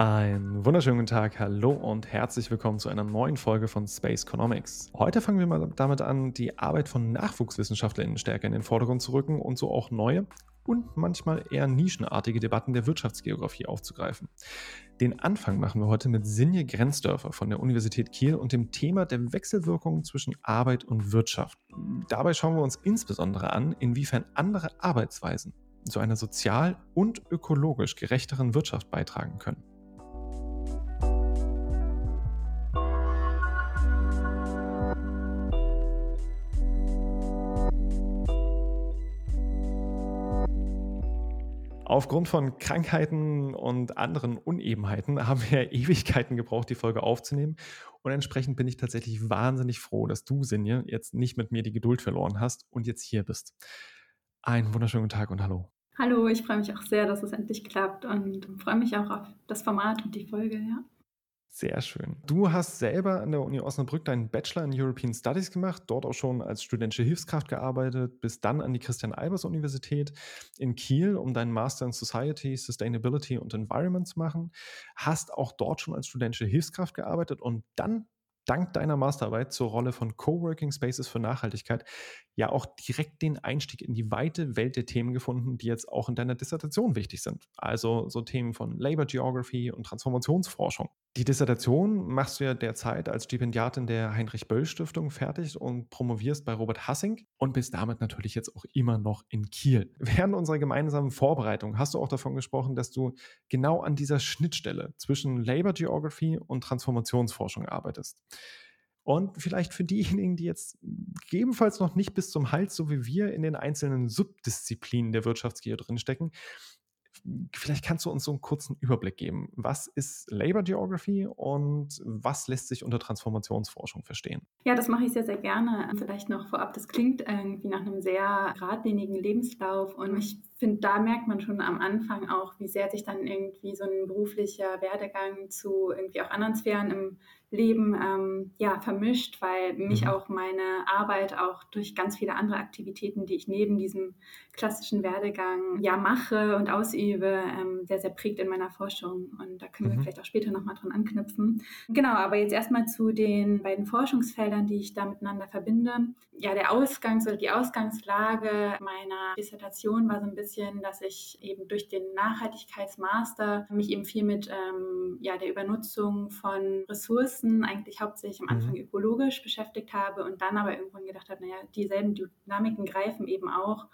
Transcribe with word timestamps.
Einen 0.00 0.64
wunderschönen 0.64 0.96
guten 0.96 1.08
Tag, 1.08 1.38
hallo 1.38 1.72
und 1.72 2.10
herzlich 2.10 2.50
willkommen 2.50 2.78
zu 2.78 2.88
einer 2.88 3.04
neuen 3.04 3.36
Folge 3.36 3.68
von 3.68 3.86
Space 3.86 4.24
Economics. 4.24 4.90
Heute 4.94 5.20
fangen 5.20 5.38
wir 5.38 5.46
mal 5.46 5.70
damit 5.76 6.00
an, 6.00 6.32
die 6.32 6.58
Arbeit 6.58 6.88
von 6.88 7.12
NachwuchswissenschaftlerInnen 7.12 8.16
stärker 8.16 8.46
in 8.46 8.54
den 8.54 8.62
Vordergrund 8.62 9.02
zu 9.02 9.12
rücken 9.12 9.42
und 9.42 9.58
so 9.58 9.70
auch 9.70 9.90
neue 9.90 10.26
und 10.64 10.96
manchmal 10.96 11.44
eher 11.50 11.66
nischenartige 11.66 12.40
Debatten 12.40 12.72
der 12.72 12.86
Wirtschaftsgeografie 12.86 13.66
aufzugreifen. 13.66 14.30
Den 15.02 15.20
Anfang 15.20 15.60
machen 15.60 15.82
wir 15.82 15.88
heute 15.88 16.08
mit 16.08 16.26
Sinje 16.26 16.64
Grenzdörfer 16.64 17.34
von 17.34 17.50
der 17.50 17.60
Universität 17.60 18.10
Kiel 18.10 18.36
und 18.36 18.52
dem 18.52 18.70
Thema 18.70 19.04
der 19.04 19.34
Wechselwirkungen 19.34 20.02
zwischen 20.04 20.34
Arbeit 20.42 20.82
und 20.82 21.12
Wirtschaft. 21.12 21.58
Dabei 22.08 22.32
schauen 22.32 22.56
wir 22.56 22.62
uns 22.62 22.76
insbesondere 22.84 23.52
an, 23.52 23.76
inwiefern 23.78 24.24
andere 24.32 24.70
Arbeitsweisen 24.78 25.52
zu 25.84 26.00
einer 26.00 26.16
sozial 26.16 26.78
und 26.94 27.20
ökologisch 27.30 27.96
gerechteren 27.96 28.54
Wirtschaft 28.54 28.90
beitragen 28.90 29.36
können. 29.36 29.62
Aufgrund 41.90 42.28
von 42.28 42.56
Krankheiten 42.58 43.52
und 43.52 43.98
anderen 43.98 44.38
Unebenheiten 44.38 45.26
haben 45.26 45.42
wir 45.50 45.72
Ewigkeiten 45.72 46.36
gebraucht, 46.36 46.70
die 46.70 46.76
Folge 46.76 47.02
aufzunehmen. 47.02 47.56
Und 48.02 48.12
entsprechend 48.12 48.56
bin 48.56 48.68
ich 48.68 48.76
tatsächlich 48.76 49.28
wahnsinnig 49.28 49.80
froh, 49.80 50.06
dass 50.06 50.24
du, 50.24 50.44
Sinje, 50.44 50.84
jetzt 50.86 51.14
nicht 51.14 51.36
mit 51.36 51.50
mir 51.50 51.64
die 51.64 51.72
Geduld 51.72 52.00
verloren 52.00 52.38
hast 52.38 52.64
und 52.70 52.86
jetzt 52.86 53.02
hier 53.02 53.24
bist. 53.24 53.56
Einen 54.40 54.72
wunderschönen 54.72 55.08
Tag 55.08 55.32
und 55.32 55.42
hallo. 55.42 55.68
Hallo, 55.98 56.28
ich 56.28 56.42
freue 56.42 56.58
mich 56.58 56.72
auch 56.72 56.82
sehr, 56.82 57.06
dass 57.06 57.24
es 57.24 57.32
endlich 57.32 57.64
klappt 57.64 58.04
und 58.04 58.46
freue 58.62 58.76
mich 58.76 58.96
auch 58.96 59.10
auf 59.10 59.26
das 59.48 59.62
Format 59.62 60.04
und 60.04 60.14
die 60.14 60.26
Folge, 60.28 60.58
ja. 60.58 60.84
Sehr 61.52 61.80
schön. 61.80 62.16
Du 62.26 62.52
hast 62.52 62.78
selber 62.78 63.20
an 63.20 63.32
der 63.32 63.40
Uni 63.40 63.60
Osnabrück 63.60 64.04
deinen 64.04 64.30
Bachelor 64.30 64.62
in 64.62 64.72
European 64.72 65.12
Studies 65.12 65.50
gemacht, 65.50 65.82
dort 65.88 66.06
auch 66.06 66.12
schon 66.14 66.42
als 66.42 66.62
studentische 66.62 67.02
Hilfskraft 67.02 67.48
gearbeitet, 67.48 68.20
bist 68.20 68.44
dann 68.44 68.60
an 68.60 68.72
die 68.72 68.78
Christian-Albers-Universität 68.78 70.12
in 70.58 70.76
Kiel, 70.76 71.16
um 71.16 71.34
deinen 71.34 71.50
Master 71.50 71.86
in 71.86 71.92
Society, 71.92 72.56
Sustainability 72.56 73.36
und 73.36 73.52
Environment 73.52 74.06
zu 74.06 74.20
machen, 74.20 74.52
hast 74.94 75.34
auch 75.34 75.50
dort 75.50 75.80
schon 75.80 75.94
als 75.94 76.06
studentische 76.06 76.46
Hilfskraft 76.46 76.94
gearbeitet 76.94 77.42
und 77.42 77.64
dann 77.74 78.06
dank 78.46 78.72
deiner 78.72 78.96
Masterarbeit 78.96 79.52
zur 79.52 79.70
Rolle 79.70 79.92
von 79.92 80.16
Coworking 80.16 80.72
Spaces 80.72 81.08
für 81.08 81.20
Nachhaltigkeit 81.20 81.84
ja 82.34 82.50
auch 82.50 82.66
direkt 82.66 83.22
den 83.22 83.38
Einstieg 83.38 83.82
in 83.82 83.94
die 83.94 84.10
weite 84.10 84.56
Welt 84.56 84.76
der 84.76 84.86
Themen 84.86 85.12
gefunden, 85.12 85.58
die 85.58 85.66
jetzt 85.66 85.88
auch 85.88 86.08
in 86.08 86.14
deiner 86.14 86.34
Dissertation 86.34 86.96
wichtig 86.96 87.22
sind. 87.22 87.48
Also 87.56 88.08
so 88.08 88.22
Themen 88.22 88.54
von 88.54 88.78
Labor 88.78 89.06
Geography 89.06 89.70
und 89.70 89.84
Transformationsforschung. 89.84 90.88
Die 91.16 91.24
Dissertation 91.24 92.06
machst 92.06 92.38
du 92.38 92.44
ja 92.44 92.54
derzeit 92.54 93.08
als 93.08 93.24
Stipendiatin 93.24 93.88
der 93.88 94.14
Heinrich-Böll-Stiftung 94.14 95.10
fertig 95.10 95.60
und 95.60 95.90
promovierst 95.90 96.44
bei 96.44 96.52
Robert 96.52 96.86
Hassing 96.86 97.26
und 97.36 97.52
bist 97.52 97.74
damit 97.74 98.00
natürlich 98.00 98.36
jetzt 98.36 98.54
auch 98.54 98.64
immer 98.74 98.96
noch 98.96 99.24
in 99.28 99.50
Kiel. 99.50 99.92
Während 99.98 100.36
unserer 100.36 100.60
gemeinsamen 100.60 101.10
Vorbereitung 101.10 101.78
hast 101.78 101.94
du 101.94 101.98
auch 101.98 102.06
davon 102.06 102.36
gesprochen, 102.36 102.76
dass 102.76 102.92
du 102.92 103.14
genau 103.48 103.80
an 103.80 103.96
dieser 103.96 104.20
Schnittstelle 104.20 104.94
zwischen 104.98 105.42
Labor 105.42 105.72
Geography 105.72 106.38
und 106.38 106.62
Transformationsforschung 106.62 107.66
arbeitest. 107.66 108.22
Und 109.02 109.42
vielleicht 109.42 109.74
für 109.74 109.82
diejenigen, 109.82 110.36
die 110.36 110.44
jetzt 110.44 110.78
gegebenenfalls 111.28 111.80
noch 111.80 111.96
nicht 111.96 112.14
bis 112.14 112.30
zum 112.30 112.52
Hals, 112.52 112.76
so 112.76 112.88
wie 112.88 113.04
wir, 113.06 113.32
in 113.32 113.42
den 113.42 113.56
einzelnen 113.56 114.08
Subdisziplinen 114.08 115.10
der 115.10 115.24
Wirtschaftsgeo 115.24 115.74
drinstecken, 115.74 116.30
vielleicht 117.54 117.84
kannst 117.84 118.06
du 118.06 118.10
uns 118.10 118.24
so 118.24 118.30
einen 118.30 118.40
kurzen 118.40 118.76
Überblick 118.80 119.16
geben. 119.16 119.50
Was 119.56 119.86
ist 119.86 120.30
Labor 120.30 120.62
Geography 120.62 121.26
und 121.26 122.00
was 122.04 122.48
lässt 122.48 122.68
sich 122.68 122.84
unter 122.84 122.98
Transformationsforschung 122.98 124.02
verstehen? 124.04 124.42
Ja, 124.64 124.74
das 124.74 124.88
mache 124.88 125.04
ich 125.04 125.12
sehr, 125.12 125.24
sehr 125.24 125.36
gerne. 125.36 125.90
Vielleicht 125.96 126.28
noch 126.28 126.48
vorab, 126.48 126.72
das 126.74 126.88
klingt 126.88 127.22
irgendwie 127.22 127.68
nach 127.68 127.80
einem 127.80 128.00
sehr 128.00 128.54
geradlinigen 128.54 129.16
Lebenslauf 129.16 129.94
und 129.96 130.16
ich 130.16 130.38
finde, 130.56 130.80
da 130.80 130.98
merkt 130.98 131.26
man 131.26 131.40
schon 131.40 131.60
am 131.60 131.80
Anfang 131.80 132.28
auch, 132.28 132.54
wie 132.58 132.68
sehr 132.68 132.90
sich 132.90 133.04
dann 133.04 133.26
irgendwie 133.26 133.74
so 133.74 133.84
ein 133.84 134.06
beruflicher 134.06 134.80
Werdegang 134.80 135.50
zu 135.50 135.90
irgendwie 135.90 136.20
auch 136.20 136.30
anderen 136.30 136.54
Sphären 136.54 136.90
im 136.90 137.18
Leben 137.50 137.94
ähm, 137.94 138.52
ja, 138.58 138.80
vermischt, 138.80 139.42
weil 139.42 139.74
mich 139.74 140.02
mhm. 140.02 140.10
auch 140.10 140.28
meine 140.28 140.86
Arbeit 140.86 141.36
auch 141.36 141.64
durch 141.64 141.96
ganz 141.96 142.16
viele 142.16 142.34
andere 142.36 142.58
Aktivitäten, 142.58 143.26
die 143.26 143.34
ich 143.34 143.48
neben 143.48 143.76
diesem 143.76 144.14
klassischen 144.52 145.02
Werdegang 145.02 145.80
ja 145.80 145.96
mache 145.96 146.56
und 146.56 146.70
ausübe, 146.70 147.42
ähm, 147.58 147.86
sehr, 147.86 147.98
sehr 147.98 148.10
prägt 148.10 148.38
in 148.38 148.48
meiner 148.48 148.70
Forschung. 148.70 149.30
Und 149.40 149.60
da 149.60 149.66
können 149.66 149.90
mhm. 149.90 149.96
wir 149.96 150.02
vielleicht 150.02 150.20
auch 150.20 150.24
später 150.24 150.50
nochmal 150.52 150.76
dran 150.76 150.92
anknüpfen. 150.92 151.62
Genau, 151.88 152.12
aber 152.12 152.36
jetzt 152.36 152.52
erstmal 152.52 152.86
zu 152.86 153.10
den 153.10 153.62
beiden 153.62 153.86
Forschungsfeldern, 153.86 154.66
die 154.66 154.76
ich 154.76 154.94
da 154.94 155.04
miteinander 155.04 155.48
verbinde. 155.48 155.92
Ja, 156.32 156.54
der 156.54 156.72
Ausgangs- 156.72 157.26
oder 157.26 157.36
die 157.36 157.50
Ausgangslage 157.50 158.78
meiner 158.80 159.34
Dissertation 159.36 160.08
war 160.08 160.20
so 160.20 160.26
ein 160.26 160.34
bisschen, 160.34 160.80
dass 160.82 161.02
ich 161.02 161.38
eben 161.42 161.68
durch 161.68 161.88
den 161.88 162.14
Nachhaltigkeitsmaster 162.14 163.66
mich 163.70 163.90
eben 163.90 164.04
viel 164.04 164.24
mit 164.24 164.48
ähm, 164.48 165.18
ja, 165.20 165.36
der 165.36 165.50
Übernutzung 165.50 166.30
von 166.30 166.84
Ressourcen 166.88 167.39
Ressourcen 167.40 167.64
eigentlich 167.64 168.00
hauptsächlich 168.00 168.40
am 168.40 168.48
Anfang 168.48 168.72
mhm. 168.72 168.82
ökologisch 168.82 169.42
beschäftigt 169.42 169.92
habe 169.92 170.24
und 170.24 170.40
dann 170.40 170.56
aber 170.56 170.76
irgendwann 170.76 171.06
gedacht 171.06 171.28
habe, 171.28 171.42
naja, 171.42 171.56
dieselben 171.74 172.14
Dynamiken 172.14 172.84
greifen 172.84 173.26
eben 173.26 173.48
auch 173.48 173.86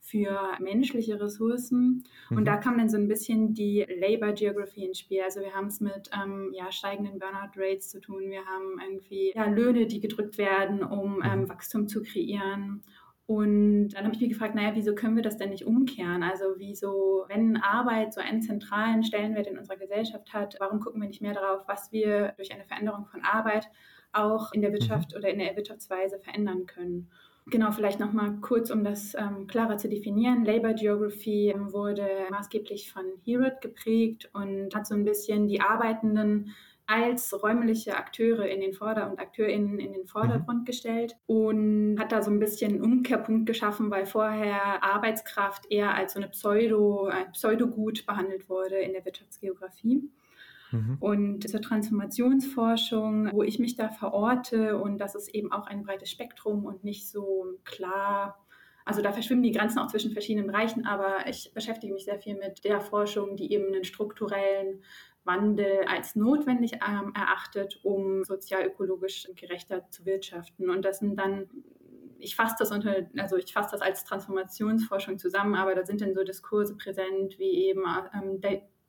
für 0.00 0.52
menschliche 0.60 1.20
Ressourcen. 1.20 2.04
Mhm. 2.30 2.36
Und 2.36 2.44
da 2.44 2.56
kam 2.56 2.78
dann 2.78 2.88
so 2.88 2.96
ein 2.96 3.08
bisschen 3.08 3.54
die 3.54 3.84
Labor 3.98 4.32
Geography 4.32 4.86
ins 4.86 5.00
Spiel. 5.00 5.22
Also 5.22 5.40
wir 5.40 5.52
haben 5.54 5.66
es 5.66 5.80
mit 5.80 6.10
ähm, 6.14 6.52
ja, 6.52 6.70
steigenden 6.70 7.18
Burnout-Rates 7.18 7.90
zu 7.90 8.00
tun. 8.00 8.30
Wir 8.30 8.44
haben 8.46 8.80
irgendwie 8.80 9.32
ja, 9.34 9.46
Löhne, 9.46 9.86
die 9.86 10.00
gedrückt 10.00 10.38
werden, 10.38 10.82
um 10.82 11.22
ähm, 11.22 11.40
mhm. 11.40 11.48
Wachstum 11.48 11.88
zu 11.88 12.02
kreieren. 12.02 12.82
Und 13.28 13.90
dann 13.90 14.04
habe 14.04 14.14
ich 14.14 14.22
mich 14.22 14.30
gefragt, 14.30 14.54
naja, 14.54 14.70
wieso 14.74 14.94
können 14.94 15.14
wir 15.14 15.22
das 15.22 15.36
denn 15.36 15.50
nicht 15.50 15.66
umkehren? 15.66 16.22
Also 16.22 16.54
wieso, 16.56 17.26
wenn 17.28 17.58
Arbeit 17.58 18.14
so 18.14 18.22
einen 18.22 18.40
zentralen 18.40 19.04
Stellenwert 19.04 19.46
in 19.46 19.58
unserer 19.58 19.76
Gesellschaft 19.76 20.32
hat, 20.32 20.56
warum 20.60 20.80
gucken 20.80 21.02
wir 21.02 21.08
nicht 21.08 21.20
mehr 21.20 21.34
darauf, 21.34 21.68
was 21.68 21.92
wir 21.92 22.32
durch 22.38 22.54
eine 22.54 22.64
Veränderung 22.64 23.04
von 23.04 23.20
Arbeit 23.20 23.68
auch 24.14 24.52
in 24.52 24.62
der 24.62 24.72
Wirtschaft 24.72 25.12
mhm. 25.12 25.18
oder 25.18 25.28
in 25.28 25.40
der 25.40 25.54
Wirtschaftsweise 25.56 26.18
verändern 26.20 26.64
können? 26.64 27.10
Genau, 27.50 27.70
vielleicht 27.70 28.00
nochmal 28.00 28.38
kurz, 28.40 28.70
um 28.70 28.82
das 28.82 29.14
ähm, 29.14 29.46
klarer 29.46 29.76
zu 29.76 29.90
definieren. 29.90 30.46
Labor 30.46 30.72
Geography 30.72 31.50
ähm, 31.50 31.70
wurde 31.70 32.08
maßgeblich 32.30 32.90
von 32.90 33.04
Herod 33.26 33.60
geprägt 33.60 34.30
und 34.32 34.74
hat 34.74 34.86
so 34.86 34.94
ein 34.94 35.04
bisschen 35.04 35.48
die 35.48 35.60
Arbeitenden 35.60 36.54
als 36.88 37.42
räumliche 37.42 37.96
Akteure 37.96 38.48
in 38.48 38.62
den 38.62 38.72
Vorder- 38.72 39.10
und 39.10 39.20
AkteurInnen 39.20 39.78
in 39.78 39.92
den 39.92 40.06
Vordergrund 40.06 40.60
mhm. 40.60 40.64
gestellt 40.64 41.16
und 41.26 41.98
hat 42.00 42.12
da 42.12 42.22
so 42.22 42.30
ein 42.30 42.40
bisschen 42.40 42.72
einen 42.72 42.82
Umkehrpunkt 42.82 43.44
geschaffen, 43.44 43.90
weil 43.90 44.06
vorher 44.06 44.82
Arbeitskraft 44.82 45.70
eher 45.70 45.94
als 45.94 46.14
so 46.14 46.18
eine 46.18 46.30
Pseudo, 46.30 47.04
ein 47.04 47.30
Pseudogut 47.32 48.06
behandelt 48.06 48.48
wurde 48.48 48.76
in 48.76 48.94
der 48.94 49.04
Wirtschaftsgeografie. 49.04 50.10
Mhm. 50.72 50.96
Und 50.98 51.48
zur 51.48 51.60
Transformationsforschung, 51.60 53.32
wo 53.32 53.42
ich 53.42 53.58
mich 53.58 53.76
da 53.76 53.90
verorte 53.90 54.78
und 54.78 54.96
das 54.96 55.14
ist 55.14 55.34
eben 55.34 55.52
auch 55.52 55.66
ein 55.66 55.82
breites 55.82 56.10
Spektrum 56.10 56.64
und 56.64 56.84
nicht 56.84 57.06
so 57.06 57.58
klar 57.64 58.38
also 58.88 59.02
da 59.02 59.12
verschwimmen 59.12 59.42
die 59.42 59.52
Grenzen 59.52 59.80
auch 59.80 59.88
zwischen 59.88 60.12
verschiedenen 60.12 60.46
Bereichen, 60.46 60.86
aber 60.86 61.26
ich 61.26 61.52
beschäftige 61.52 61.92
mich 61.92 62.06
sehr 62.06 62.18
viel 62.18 62.36
mit 62.36 62.64
der 62.64 62.80
Forschung, 62.80 63.36
die 63.36 63.52
eben 63.52 63.66
einen 63.66 63.84
strukturellen 63.84 64.82
Wandel 65.28 65.84
als 65.86 66.16
notwendig 66.16 66.72
ähm, 66.72 67.12
erachtet, 67.14 67.78
um 67.84 68.24
sozial-ökologisch 68.24 69.28
gerechter 69.36 69.88
zu 69.90 70.04
wirtschaften. 70.04 70.70
Und 70.70 70.84
das 70.84 70.98
sind 70.98 71.16
dann 71.16 71.48
ich 72.20 72.34
fasse 72.34 72.56
das 72.58 72.72
unter, 72.72 73.06
also 73.16 73.36
ich 73.36 73.52
fasse 73.52 73.70
das 73.72 73.80
als 73.80 74.04
Transformationsforschung 74.04 75.18
zusammen, 75.18 75.54
aber 75.54 75.76
da 75.76 75.84
sind 75.84 76.00
dann 76.00 76.14
so 76.14 76.24
Diskurse 76.24 76.76
präsent 76.76 77.38
wie 77.38 77.68
eben 77.68 77.82
ähm, 78.12 78.40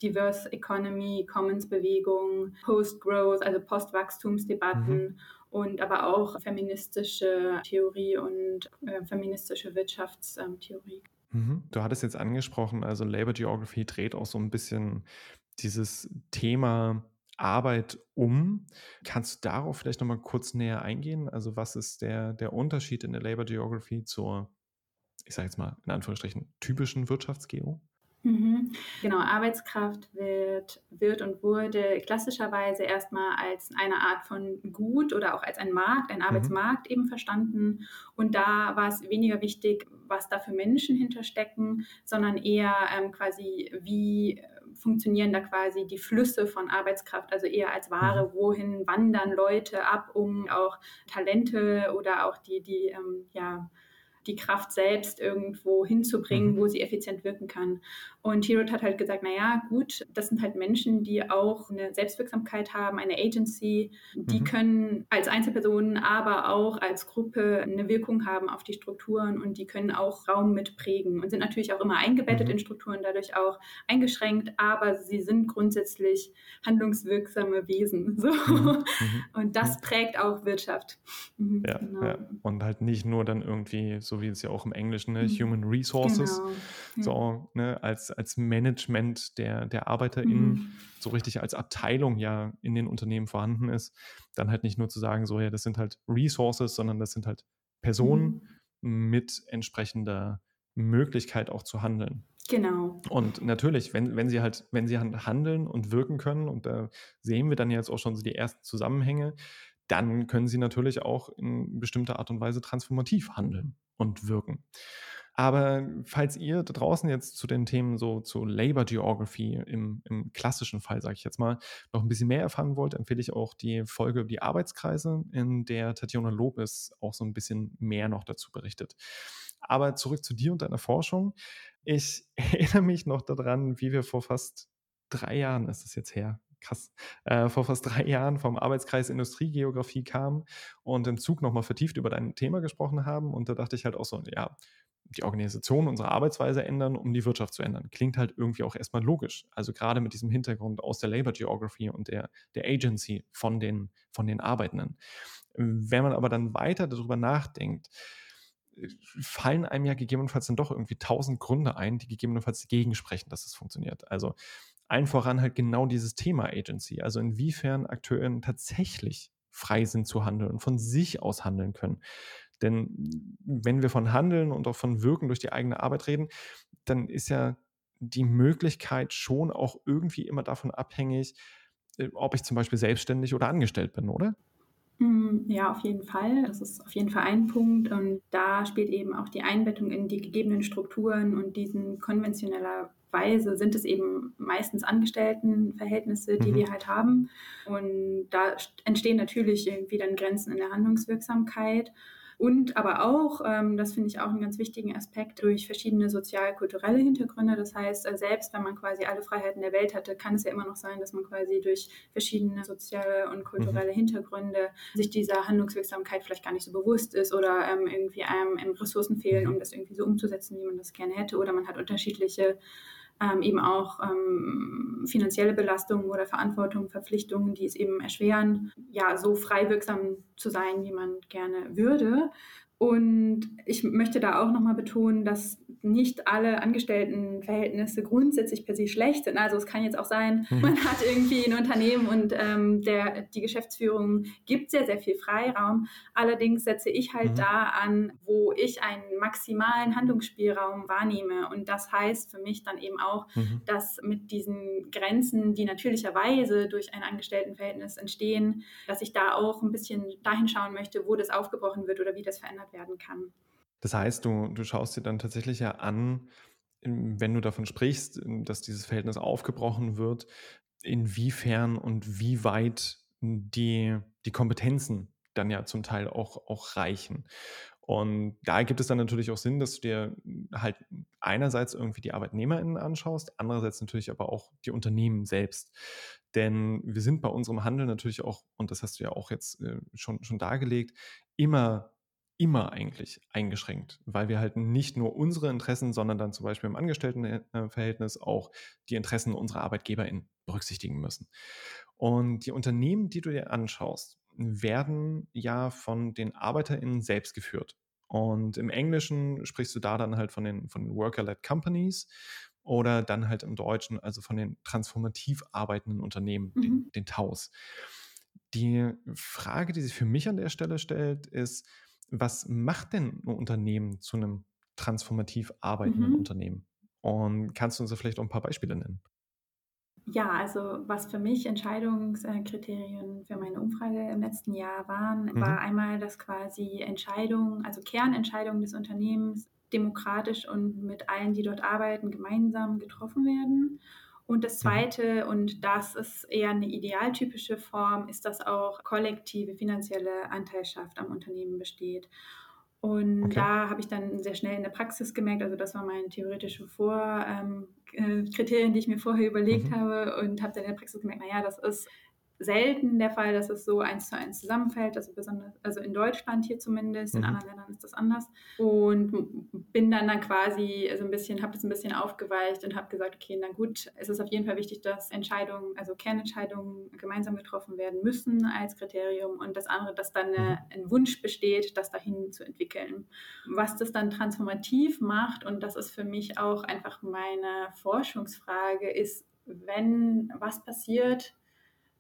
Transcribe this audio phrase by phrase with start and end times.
[0.02, 5.20] Diverse Economy, Commons-Bewegung, Post-Growth, also Postwachstumsdebatten mhm.
[5.50, 11.04] und aber auch feministische Theorie und äh, feministische Wirtschaftstheorie.
[11.32, 11.64] Mhm.
[11.72, 15.04] Du hattest jetzt angesprochen, also Labor Geography dreht auch so ein bisschen
[15.64, 17.04] dieses Thema
[17.38, 18.66] Arbeit um.
[19.04, 21.30] Kannst du darauf vielleicht nochmal kurz näher eingehen?
[21.30, 24.50] Also was ist der, der Unterschied in der Labor Geography zur,
[25.26, 27.80] ich sage jetzt mal in Anführungsstrichen, typischen Wirtschaftsgeo?
[28.24, 28.74] Mhm.
[29.02, 35.44] Genau, Arbeitskraft wird, wird und wurde klassischerweise erstmal als eine Art von Gut oder auch
[35.44, 36.26] als ein Markt, ein mhm.
[36.26, 36.94] Arbeitsmarkt mhm.
[36.94, 37.88] eben verstanden.
[38.16, 43.72] Und da war es weniger wichtig, was da für Menschen hinterstecken, sondern eher ähm, quasi,
[43.82, 44.42] wie
[44.80, 48.34] funktionieren da quasi die Flüsse von Arbeitskraft, also eher als Ware, mhm.
[48.34, 50.78] wohin wandern Leute ab, um auch
[51.08, 53.70] Talente oder auch die, die ähm, ja,
[54.28, 56.58] die Kraft selbst irgendwo hinzubringen, mhm.
[56.58, 57.82] wo sie effizient wirken kann.
[58.22, 62.74] Und Hero hat halt gesagt, naja, gut, das sind halt Menschen, die auch eine Selbstwirksamkeit
[62.74, 64.44] haben, eine Agency, die mhm.
[64.44, 69.68] können als Einzelpersonen, aber auch als Gruppe eine Wirkung haben auf die Strukturen und die
[69.68, 72.54] können auch Raum mitprägen und sind natürlich auch immer eingebettet mhm.
[72.54, 73.58] in Strukturen, dadurch auch
[73.88, 76.34] eingeschränkt, aber sie sind grundsätzlich
[76.66, 78.18] handlungswirksame Wesen.
[78.20, 78.28] So.
[78.28, 78.66] Mhm.
[78.66, 79.24] mhm.
[79.34, 79.82] Und das mhm.
[79.82, 81.00] prägt auch Wirtschaft.
[81.38, 82.04] Ja, genau.
[82.04, 85.26] ja, und halt nicht nur dann irgendwie, so wie es ja auch im Englischen, ne,
[85.28, 86.42] Human Resources,
[86.96, 87.06] genau.
[87.06, 90.72] so ne, als als, Management der, der ArbeiterInnen mhm.
[91.00, 93.96] so richtig als Abteilung ja in den Unternehmen vorhanden ist,
[94.36, 97.28] dann halt nicht nur zu sagen, so ja, das sind halt Resources, sondern das sind
[97.28, 97.46] halt
[97.82, 98.48] Personen
[98.82, 99.10] mhm.
[99.10, 100.42] mit entsprechender
[100.76, 102.26] Möglichkeit auch zu handeln.
[102.50, 103.02] Genau.
[103.10, 106.90] Und natürlich, wenn, wenn sie halt, wenn sie handeln und wirken können, und da
[107.22, 109.36] sehen wir dann jetzt auch schon so die ersten Zusammenhänge,
[109.88, 114.64] dann können sie natürlich auch in bestimmter Art und Weise transformativ handeln und wirken.
[115.40, 120.34] Aber falls ihr da draußen jetzt zu den Themen so zu Labor Geography im, im
[120.34, 121.60] klassischen Fall, sage ich jetzt mal,
[121.94, 125.64] noch ein bisschen mehr erfahren wollt, empfehle ich auch die Folge über die Arbeitskreise, in
[125.64, 128.98] der Tatjana Lopez auch so ein bisschen mehr noch dazu berichtet.
[129.62, 131.34] Aber zurück zu dir und deiner Forschung.
[131.86, 134.68] Ich erinnere mich noch daran, wie wir vor fast
[135.08, 136.92] drei Jahren, ist es jetzt her, krass,
[137.24, 140.44] äh, vor fast drei Jahren vom Arbeitskreis Industriegeografie kamen
[140.84, 143.34] und im Zug nochmal vertieft über dein Thema gesprochen haben.
[143.34, 144.58] Und da dachte ich halt auch so, ja,
[145.10, 147.90] die Organisation, unsere Arbeitsweise ändern, um die Wirtschaft zu ändern.
[147.92, 149.46] Klingt halt irgendwie auch erstmal logisch.
[149.52, 153.90] Also gerade mit diesem Hintergrund aus der Labor Geography und der, der Agency von den,
[154.12, 154.98] von den Arbeitenden.
[155.56, 157.90] Wenn man aber dann weiter darüber nachdenkt,
[159.22, 163.46] fallen einem ja gegebenenfalls dann doch irgendwie tausend Gründe ein, die gegebenenfalls dagegen sprechen, dass
[163.46, 164.10] es funktioniert.
[164.10, 164.36] Also
[164.88, 167.02] allen voran halt genau dieses Thema Agency.
[167.02, 172.02] Also inwiefern Akteure tatsächlich frei sind zu handeln und von sich aus handeln können.
[172.62, 172.90] Denn
[173.46, 176.28] wenn wir von Handeln und auch von Wirken durch die eigene Arbeit reden,
[176.86, 177.58] dann ist ja
[178.00, 181.36] die Möglichkeit schon auch irgendwie immer davon abhängig,
[181.98, 184.36] äh, ob ich zum Beispiel selbstständig oder angestellt bin, oder?
[185.00, 186.44] Hm, ja, auf jeden Fall.
[186.46, 187.90] Das ist auf jeden Fall ein Punkt.
[187.92, 193.58] Und da spielt eben auch die Einbettung in die gegebenen Strukturen und diesen konventioneller Weise
[193.58, 196.56] sind es eben meistens Angestelltenverhältnisse, die mhm.
[196.56, 197.30] wir halt haben.
[197.66, 201.92] Und da entstehen natürlich irgendwie dann Grenzen in der Handlungswirksamkeit.
[202.40, 206.98] Und aber auch, ähm, das finde ich auch einen ganz wichtigen Aspekt, durch verschiedene sozial-kulturelle
[206.98, 207.58] Hintergründe.
[207.58, 210.52] Das heißt, äh, selbst wenn man quasi alle Freiheiten der Welt hatte, kann es ja
[210.54, 213.96] immer noch sein, dass man quasi durch verschiedene soziale und kulturelle mhm.
[213.96, 219.18] Hintergründe sich dieser Handlungswirksamkeit vielleicht gar nicht so bewusst ist oder ähm, irgendwie einem Ressourcen
[219.18, 219.52] fehlen, mhm.
[219.56, 221.38] um das irgendwie so umzusetzen, wie man das gerne hätte.
[221.40, 222.58] Oder man hat unterschiedliche
[223.22, 229.36] ähm, eben auch ähm, finanzielle Belastungen oder Verantwortung, Verpflichtungen, die es eben erschweren, ja, so
[229.36, 232.32] frei wirksam zu sein, wie man gerne würde.
[232.78, 239.26] Und ich möchte da auch nochmal betonen, dass nicht alle Angestelltenverhältnisse grundsätzlich per se schlecht
[239.26, 239.38] sind.
[239.38, 240.62] Also es kann jetzt auch sein, mhm.
[240.62, 245.88] man hat irgendwie ein Unternehmen und ähm, der, die Geschäftsführung gibt sehr, sehr viel Freiraum.
[246.14, 247.36] Allerdings setze ich halt mhm.
[247.36, 251.50] da an, wo ich einen maximalen Handlungsspielraum wahrnehme.
[251.50, 253.62] Und das heißt für mich dann eben auch, mhm.
[253.66, 259.72] dass mit diesen Grenzen, die natürlicherweise durch ein Angestelltenverhältnis entstehen, dass ich da auch ein
[259.72, 263.32] bisschen dahin schauen möchte, wo das aufgebrochen wird oder wie das verändert werden kann.
[263.82, 266.30] Das heißt, du, du schaust dir dann tatsächlich ja an,
[266.82, 270.28] wenn du davon sprichst, dass dieses Verhältnis aufgebrochen wird,
[270.82, 277.26] inwiefern und wie weit die, die Kompetenzen dann ja zum Teil auch, auch reichen.
[277.82, 280.16] Und da gibt es dann natürlich auch Sinn, dass du dir
[280.54, 280.76] halt
[281.20, 285.76] einerseits irgendwie die ArbeitnehmerInnen anschaust, andererseits natürlich aber auch die Unternehmen selbst.
[286.36, 289.60] Denn wir sind bei unserem Handel natürlich auch, und das hast du ja auch jetzt
[289.62, 290.96] äh, schon, schon dargelegt,
[291.36, 291.92] immer
[292.40, 296.78] immer eigentlich eingeschränkt, weil wir halt nicht nur unsere Interessen, sondern dann zum Beispiel im
[296.78, 298.50] Angestelltenverhältnis auch
[298.88, 301.28] die Interessen unserer ArbeitgeberInnen berücksichtigen müssen.
[301.98, 307.76] Und die Unternehmen, die du dir anschaust, werden ja von den ArbeiterInnen selbst geführt.
[308.08, 312.08] Und im Englischen sprichst du da dann halt von den, von Worker-led Companies
[312.64, 316.62] oder dann halt im Deutschen, also von den transformativ arbeitenden Unternehmen, mhm.
[316.62, 317.52] den, den TAUs.
[318.54, 321.68] Die Frage, die sich für mich an der Stelle stellt, ist,
[322.12, 326.18] was macht denn ein Unternehmen zu einem transformativ arbeitenden mhm.
[326.18, 326.66] Unternehmen?
[327.02, 329.02] Und kannst du uns da vielleicht auch ein paar Beispiele nennen?
[330.12, 335.40] Ja, also was für mich Entscheidungskriterien für meine Umfrage im letzten Jahr waren, mhm.
[335.40, 341.64] war einmal, dass quasi Entscheidungen, also Kernentscheidungen des Unternehmens demokratisch und mit allen, die dort
[341.64, 343.80] arbeiten, gemeinsam getroffen werden
[344.30, 344.70] Und das mhm.
[344.70, 351.08] Zweite, und das ist eher eine idealtypische Form, ist, dass auch kollektive finanzielle Anteilschaft am
[351.08, 352.08] Unternehmen besteht.
[352.80, 353.34] Und okay.
[353.34, 356.68] da habe ich dann sehr schnell in der Praxis gemerkt, also das war mein theoretische
[356.68, 359.76] Vorkriterien, ähm, äh, die ich mir vorher überlegt mhm.
[359.76, 361.90] habe und habe dann in der Praxis gemerkt, naja, das ist
[362.40, 366.46] selten der Fall, dass es so eins zu eins zusammenfällt, also besonders, also in Deutschland
[366.46, 367.20] hier zumindest, mhm.
[367.20, 368.28] in anderen Ländern ist das anders.
[368.58, 369.12] Und
[369.74, 373.16] bin dann dann quasi so ein bisschen, habe das ein bisschen aufgeweicht und habe gesagt,
[373.16, 377.78] okay, na gut, es ist auf jeden Fall wichtig, dass Entscheidungen, also Kernentscheidungen gemeinsam getroffen
[377.78, 380.58] werden müssen als Kriterium und das andere, dass dann eine, mhm.
[380.74, 383.06] ein Wunsch besteht, das dahin zu entwickeln.
[383.48, 389.26] Was das dann transformativ macht und das ist für mich auch einfach meine Forschungsfrage, ist,
[389.46, 391.34] wenn was passiert,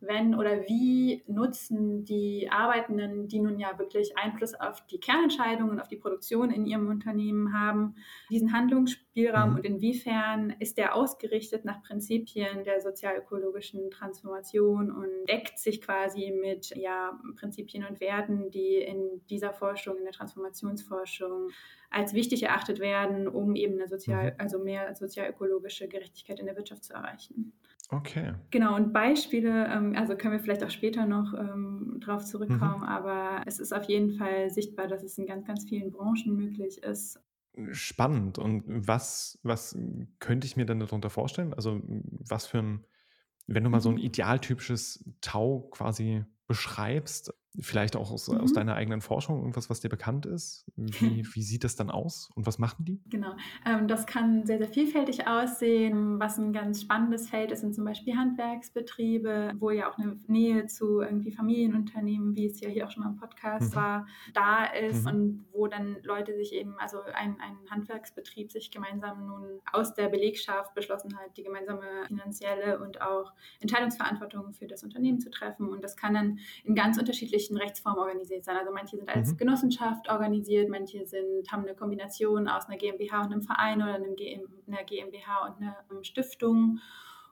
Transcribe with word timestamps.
wenn 0.01 0.33
oder 0.33 0.61
wie 0.67 1.23
nutzen 1.27 2.05
die 2.05 2.49
Arbeitenden, 2.49 3.27
die 3.27 3.39
nun 3.39 3.59
ja 3.59 3.77
wirklich 3.77 4.17
Einfluss 4.17 4.53
auf 4.53 4.85
die 4.87 4.99
Kernentscheidungen, 4.99 5.79
auf 5.79 5.89
die 5.89 5.97
Produktion 5.97 6.51
in 6.51 6.65
ihrem 6.65 6.87
Unternehmen 6.87 7.53
haben, 7.53 7.95
diesen 8.29 8.53
Handlungsspielraum 8.53 9.51
mhm. 9.51 9.55
und 9.57 9.65
inwiefern 9.65 10.55
ist 10.59 10.77
der 10.77 10.95
ausgerichtet 10.95 11.65
nach 11.65 11.83
Prinzipien 11.83 12.63
der 12.63 12.79
sozialökologischen 12.79 13.91
Transformation 13.91 14.89
und 14.89 15.09
deckt 15.27 15.59
sich 15.59 15.81
quasi 15.81 16.31
mit 16.31 16.73
ja, 16.77 17.19
Prinzipien 17.35 17.85
und 17.85 17.99
Werten, 17.99 18.51
die 18.51 18.75
in 18.75 19.21
dieser 19.29 19.51
Forschung, 19.51 19.97
in 19.97 20.05
der 20.05 20.13
Transformationsforschung 20.13 21.49
als 21.89 22.13
wichtig 22.13 22.43
erachtet 22.43 22.79
werden, 22.79 23.27
um 23.27 23.55
eben 23.55 23.73
eine 23.73 23.87
sozial, 23.87 24.31
mhm. 24.31 24.35
also 24.37 24.59
mehr 24.59 24.95
sozialökologische 24.95 25.89
Gerechtigkeit 25.89 26.39
in 26.39 26.45
der 26.45 26.55
Wirtschaft 26.55 26.85
zu 26.85 26.93
erreichen. 26.93 27.51
Okay. 27.91 28.33
Genau, 28.51 28.75
und 28.75 28.93
Beispiele, 28.93 29.67
ähm, 29.67 29.95
also 29.95 30.15
können 30.15 30.33
wir 30.33 30.39
vielleicht 30.39 30.63
auch 30.63 30.69
später 30.69 31.07
noch 31.07 31.33
ähm, 31.33 31.97
drauf 31.99 32.23
zurückkommen, 32.23 32.81
mhm. 32.81 32.87
aber 32.87 33.41
es 33.47 33.59
ist 33.59 33.73
auf 33.73 33.85
jeden 33.85 34.13
Fall 34.13 34.51
sichtbar, 34.51 34.87
dass 34.87 35.03
es 35.03 35.17
in 35.17 35.25
ganz, 35.25 35.45
ganz 35.47 35.65
vielen 35.67 35.91
Branchen 35.91 36.35
möglich 36.35 36.83
ist. 36.83 37.19
Spannend. 37.71 38.37
Und 38.37 38.63
was, 38.67 39.39
was 39.41 39.77
könnte 40.19 40.45
ich 40.45 40.55
mir 40.55 40.67
dann 40.67 40.79
darunter 40.79 41.09
vorstellen? 41.09 41.53
Also, 41.55 41.81
was 41.83 42.45
für 42.45 42.59
ein, 42.59 42.85
wenn 43.47 43.63
du 43.63 43.71
mal 43.71 43.81
so 43.81 43.89
ein 43.89 43.95
mhm. 43.95 44.01
idealtypisches 44.01 45.03
Tau 45.21 45.67
quasi 45.71 46.23
beschreibst, 46.45 47.33
Vielleicht 47.59 47.95
auch 47.95 48.11
aus, 48.11 48.27
mhm. 48.27 48.37
aus, 48.37 48.53
deiner 48.53 48.75
eigenen 48.75 49.01
Forschung, 49.01 49.39
irgendwas, 49.39 49.71
was 49.71 49.79
dir 49.79 49.89
bekannt 49.89 50.27
ist. 50.27 50.65
Wie, 50.75 51.25
wie 51.33 51.41
sieht 51.41 51.63
das 51.63 51.75
dann 51.75 51.89
aus 51.89 52.29
und 52.35 52.45
was 52.45 52.59
machen 52.59 52.85
die? 52.85 53.01
Genau, 53.09 53.33
ähm, 53.65 53.87
das 53.87 54.05
kann 54.05 54.45
sehr, 54.45 54.59
sehr 54.59 54.67
vielfältig 54.67 55.27
aussehen. 55.27 56.19
Was 56.19 56.37
ein 56.37 56.53
ganz 56.53 56.81
spannendes 56.81 57.27
Feld 57.27 57.51
ist, 57.51 57.61
sind 57.61 57.73
zum 57.73 57.85
Beispiel 57.85 58.15
Handwerksbetriebe, 58.15 59.53
wo 59.57 59.71
ja 59.71 59.89
auch 59.91 59.97
eine 59.97 60.17
Nähe 60.27 60.67
zu 60.67 61.01
irgendwie 61.01 61.31
Familienunternehmen, 61.31 62.35
wie 62.35 62.45
es 62.45 62.59
ja 62.59 62.69
hier 62.69 62.85
auch 62.85 62.91
schon 62.91 63.03
mal 63.03 63.09
im 63.09 63.17
Podcast 63.17 63.71
mhm. 63.71 63.75
war, 63.75 64.07
da 64.33 64.65
ist 64.65 65.05
mhm. 65.05 65.07
und 65.07 65.45
wo 65.51 65.67
dann 65.67 65.97
Leute 66.03 66.35
sich 66.35 66.53
eben, 66.53 66.75
also 66.77 67.01
ein, 67.01 67.37
ein 67.41 67.57
Handwerksbetrieb 67.71 68.51
sich 68.51 68.69
gemeinsam 68.69 69.25
nun 69.25 69.59
aus 69.73 69.95
der 69.95 70.09
Belegschaft 70.09 70.75
beschlossen 70.75 71.17
hat, 71.17 71.35
die 71.35 71.43
gemeinsame 71.43 72.05
finanzielle 72.05 72.79
und 72.79 73.01
auch 73.01 73.33
Entscheidungsverantwortung 73.59 74.53
für 74.53 74.67
das 74.67 74.83
Unternehmen 74.83 75.19
zu 75.19 75.31
treffen. 75.31 75.69
Und 75.69 75.83
das 75.83 75.97
kann 75.97 76.13
dann 76.13 76.39
in 76.63 76.75
ganz 76.75 76.99
unterschiedlichen 76.99 77.38
unterschiedlichen 77.39 77.57
Rechtsformen 77.57 77.99
organisiert 77.99 78.43
sein. 78.43 78.57
Also 78.57 78.71
manche 78.71 78.97
sind 78.97 79.09
als 79.09 79.31
mhm. 79.31 79.37
Genossenschaft 79.37 80.09
organisiert, 80.09 80.69
manche 80.69 81.05
sind, 81.05 81.51
haben 81.51 81.63
eine 81.63 81.75
Kombination 81.75 82.47
aus 82.47 82.67
einer 82.67 82.77
GmbH 82.77 83.21
und 83.21 83.31
einem 83.31 83.41
Verein 83.41 83.81
oder 83.81 83.95
einem 83.95 84.15
GM, 84.15 84.41
einer 84.67 84.83
GmbH 84.83 85.47
und 85.47 85.61
einer 85.61 86.03
Stiftung. 86.03 86.79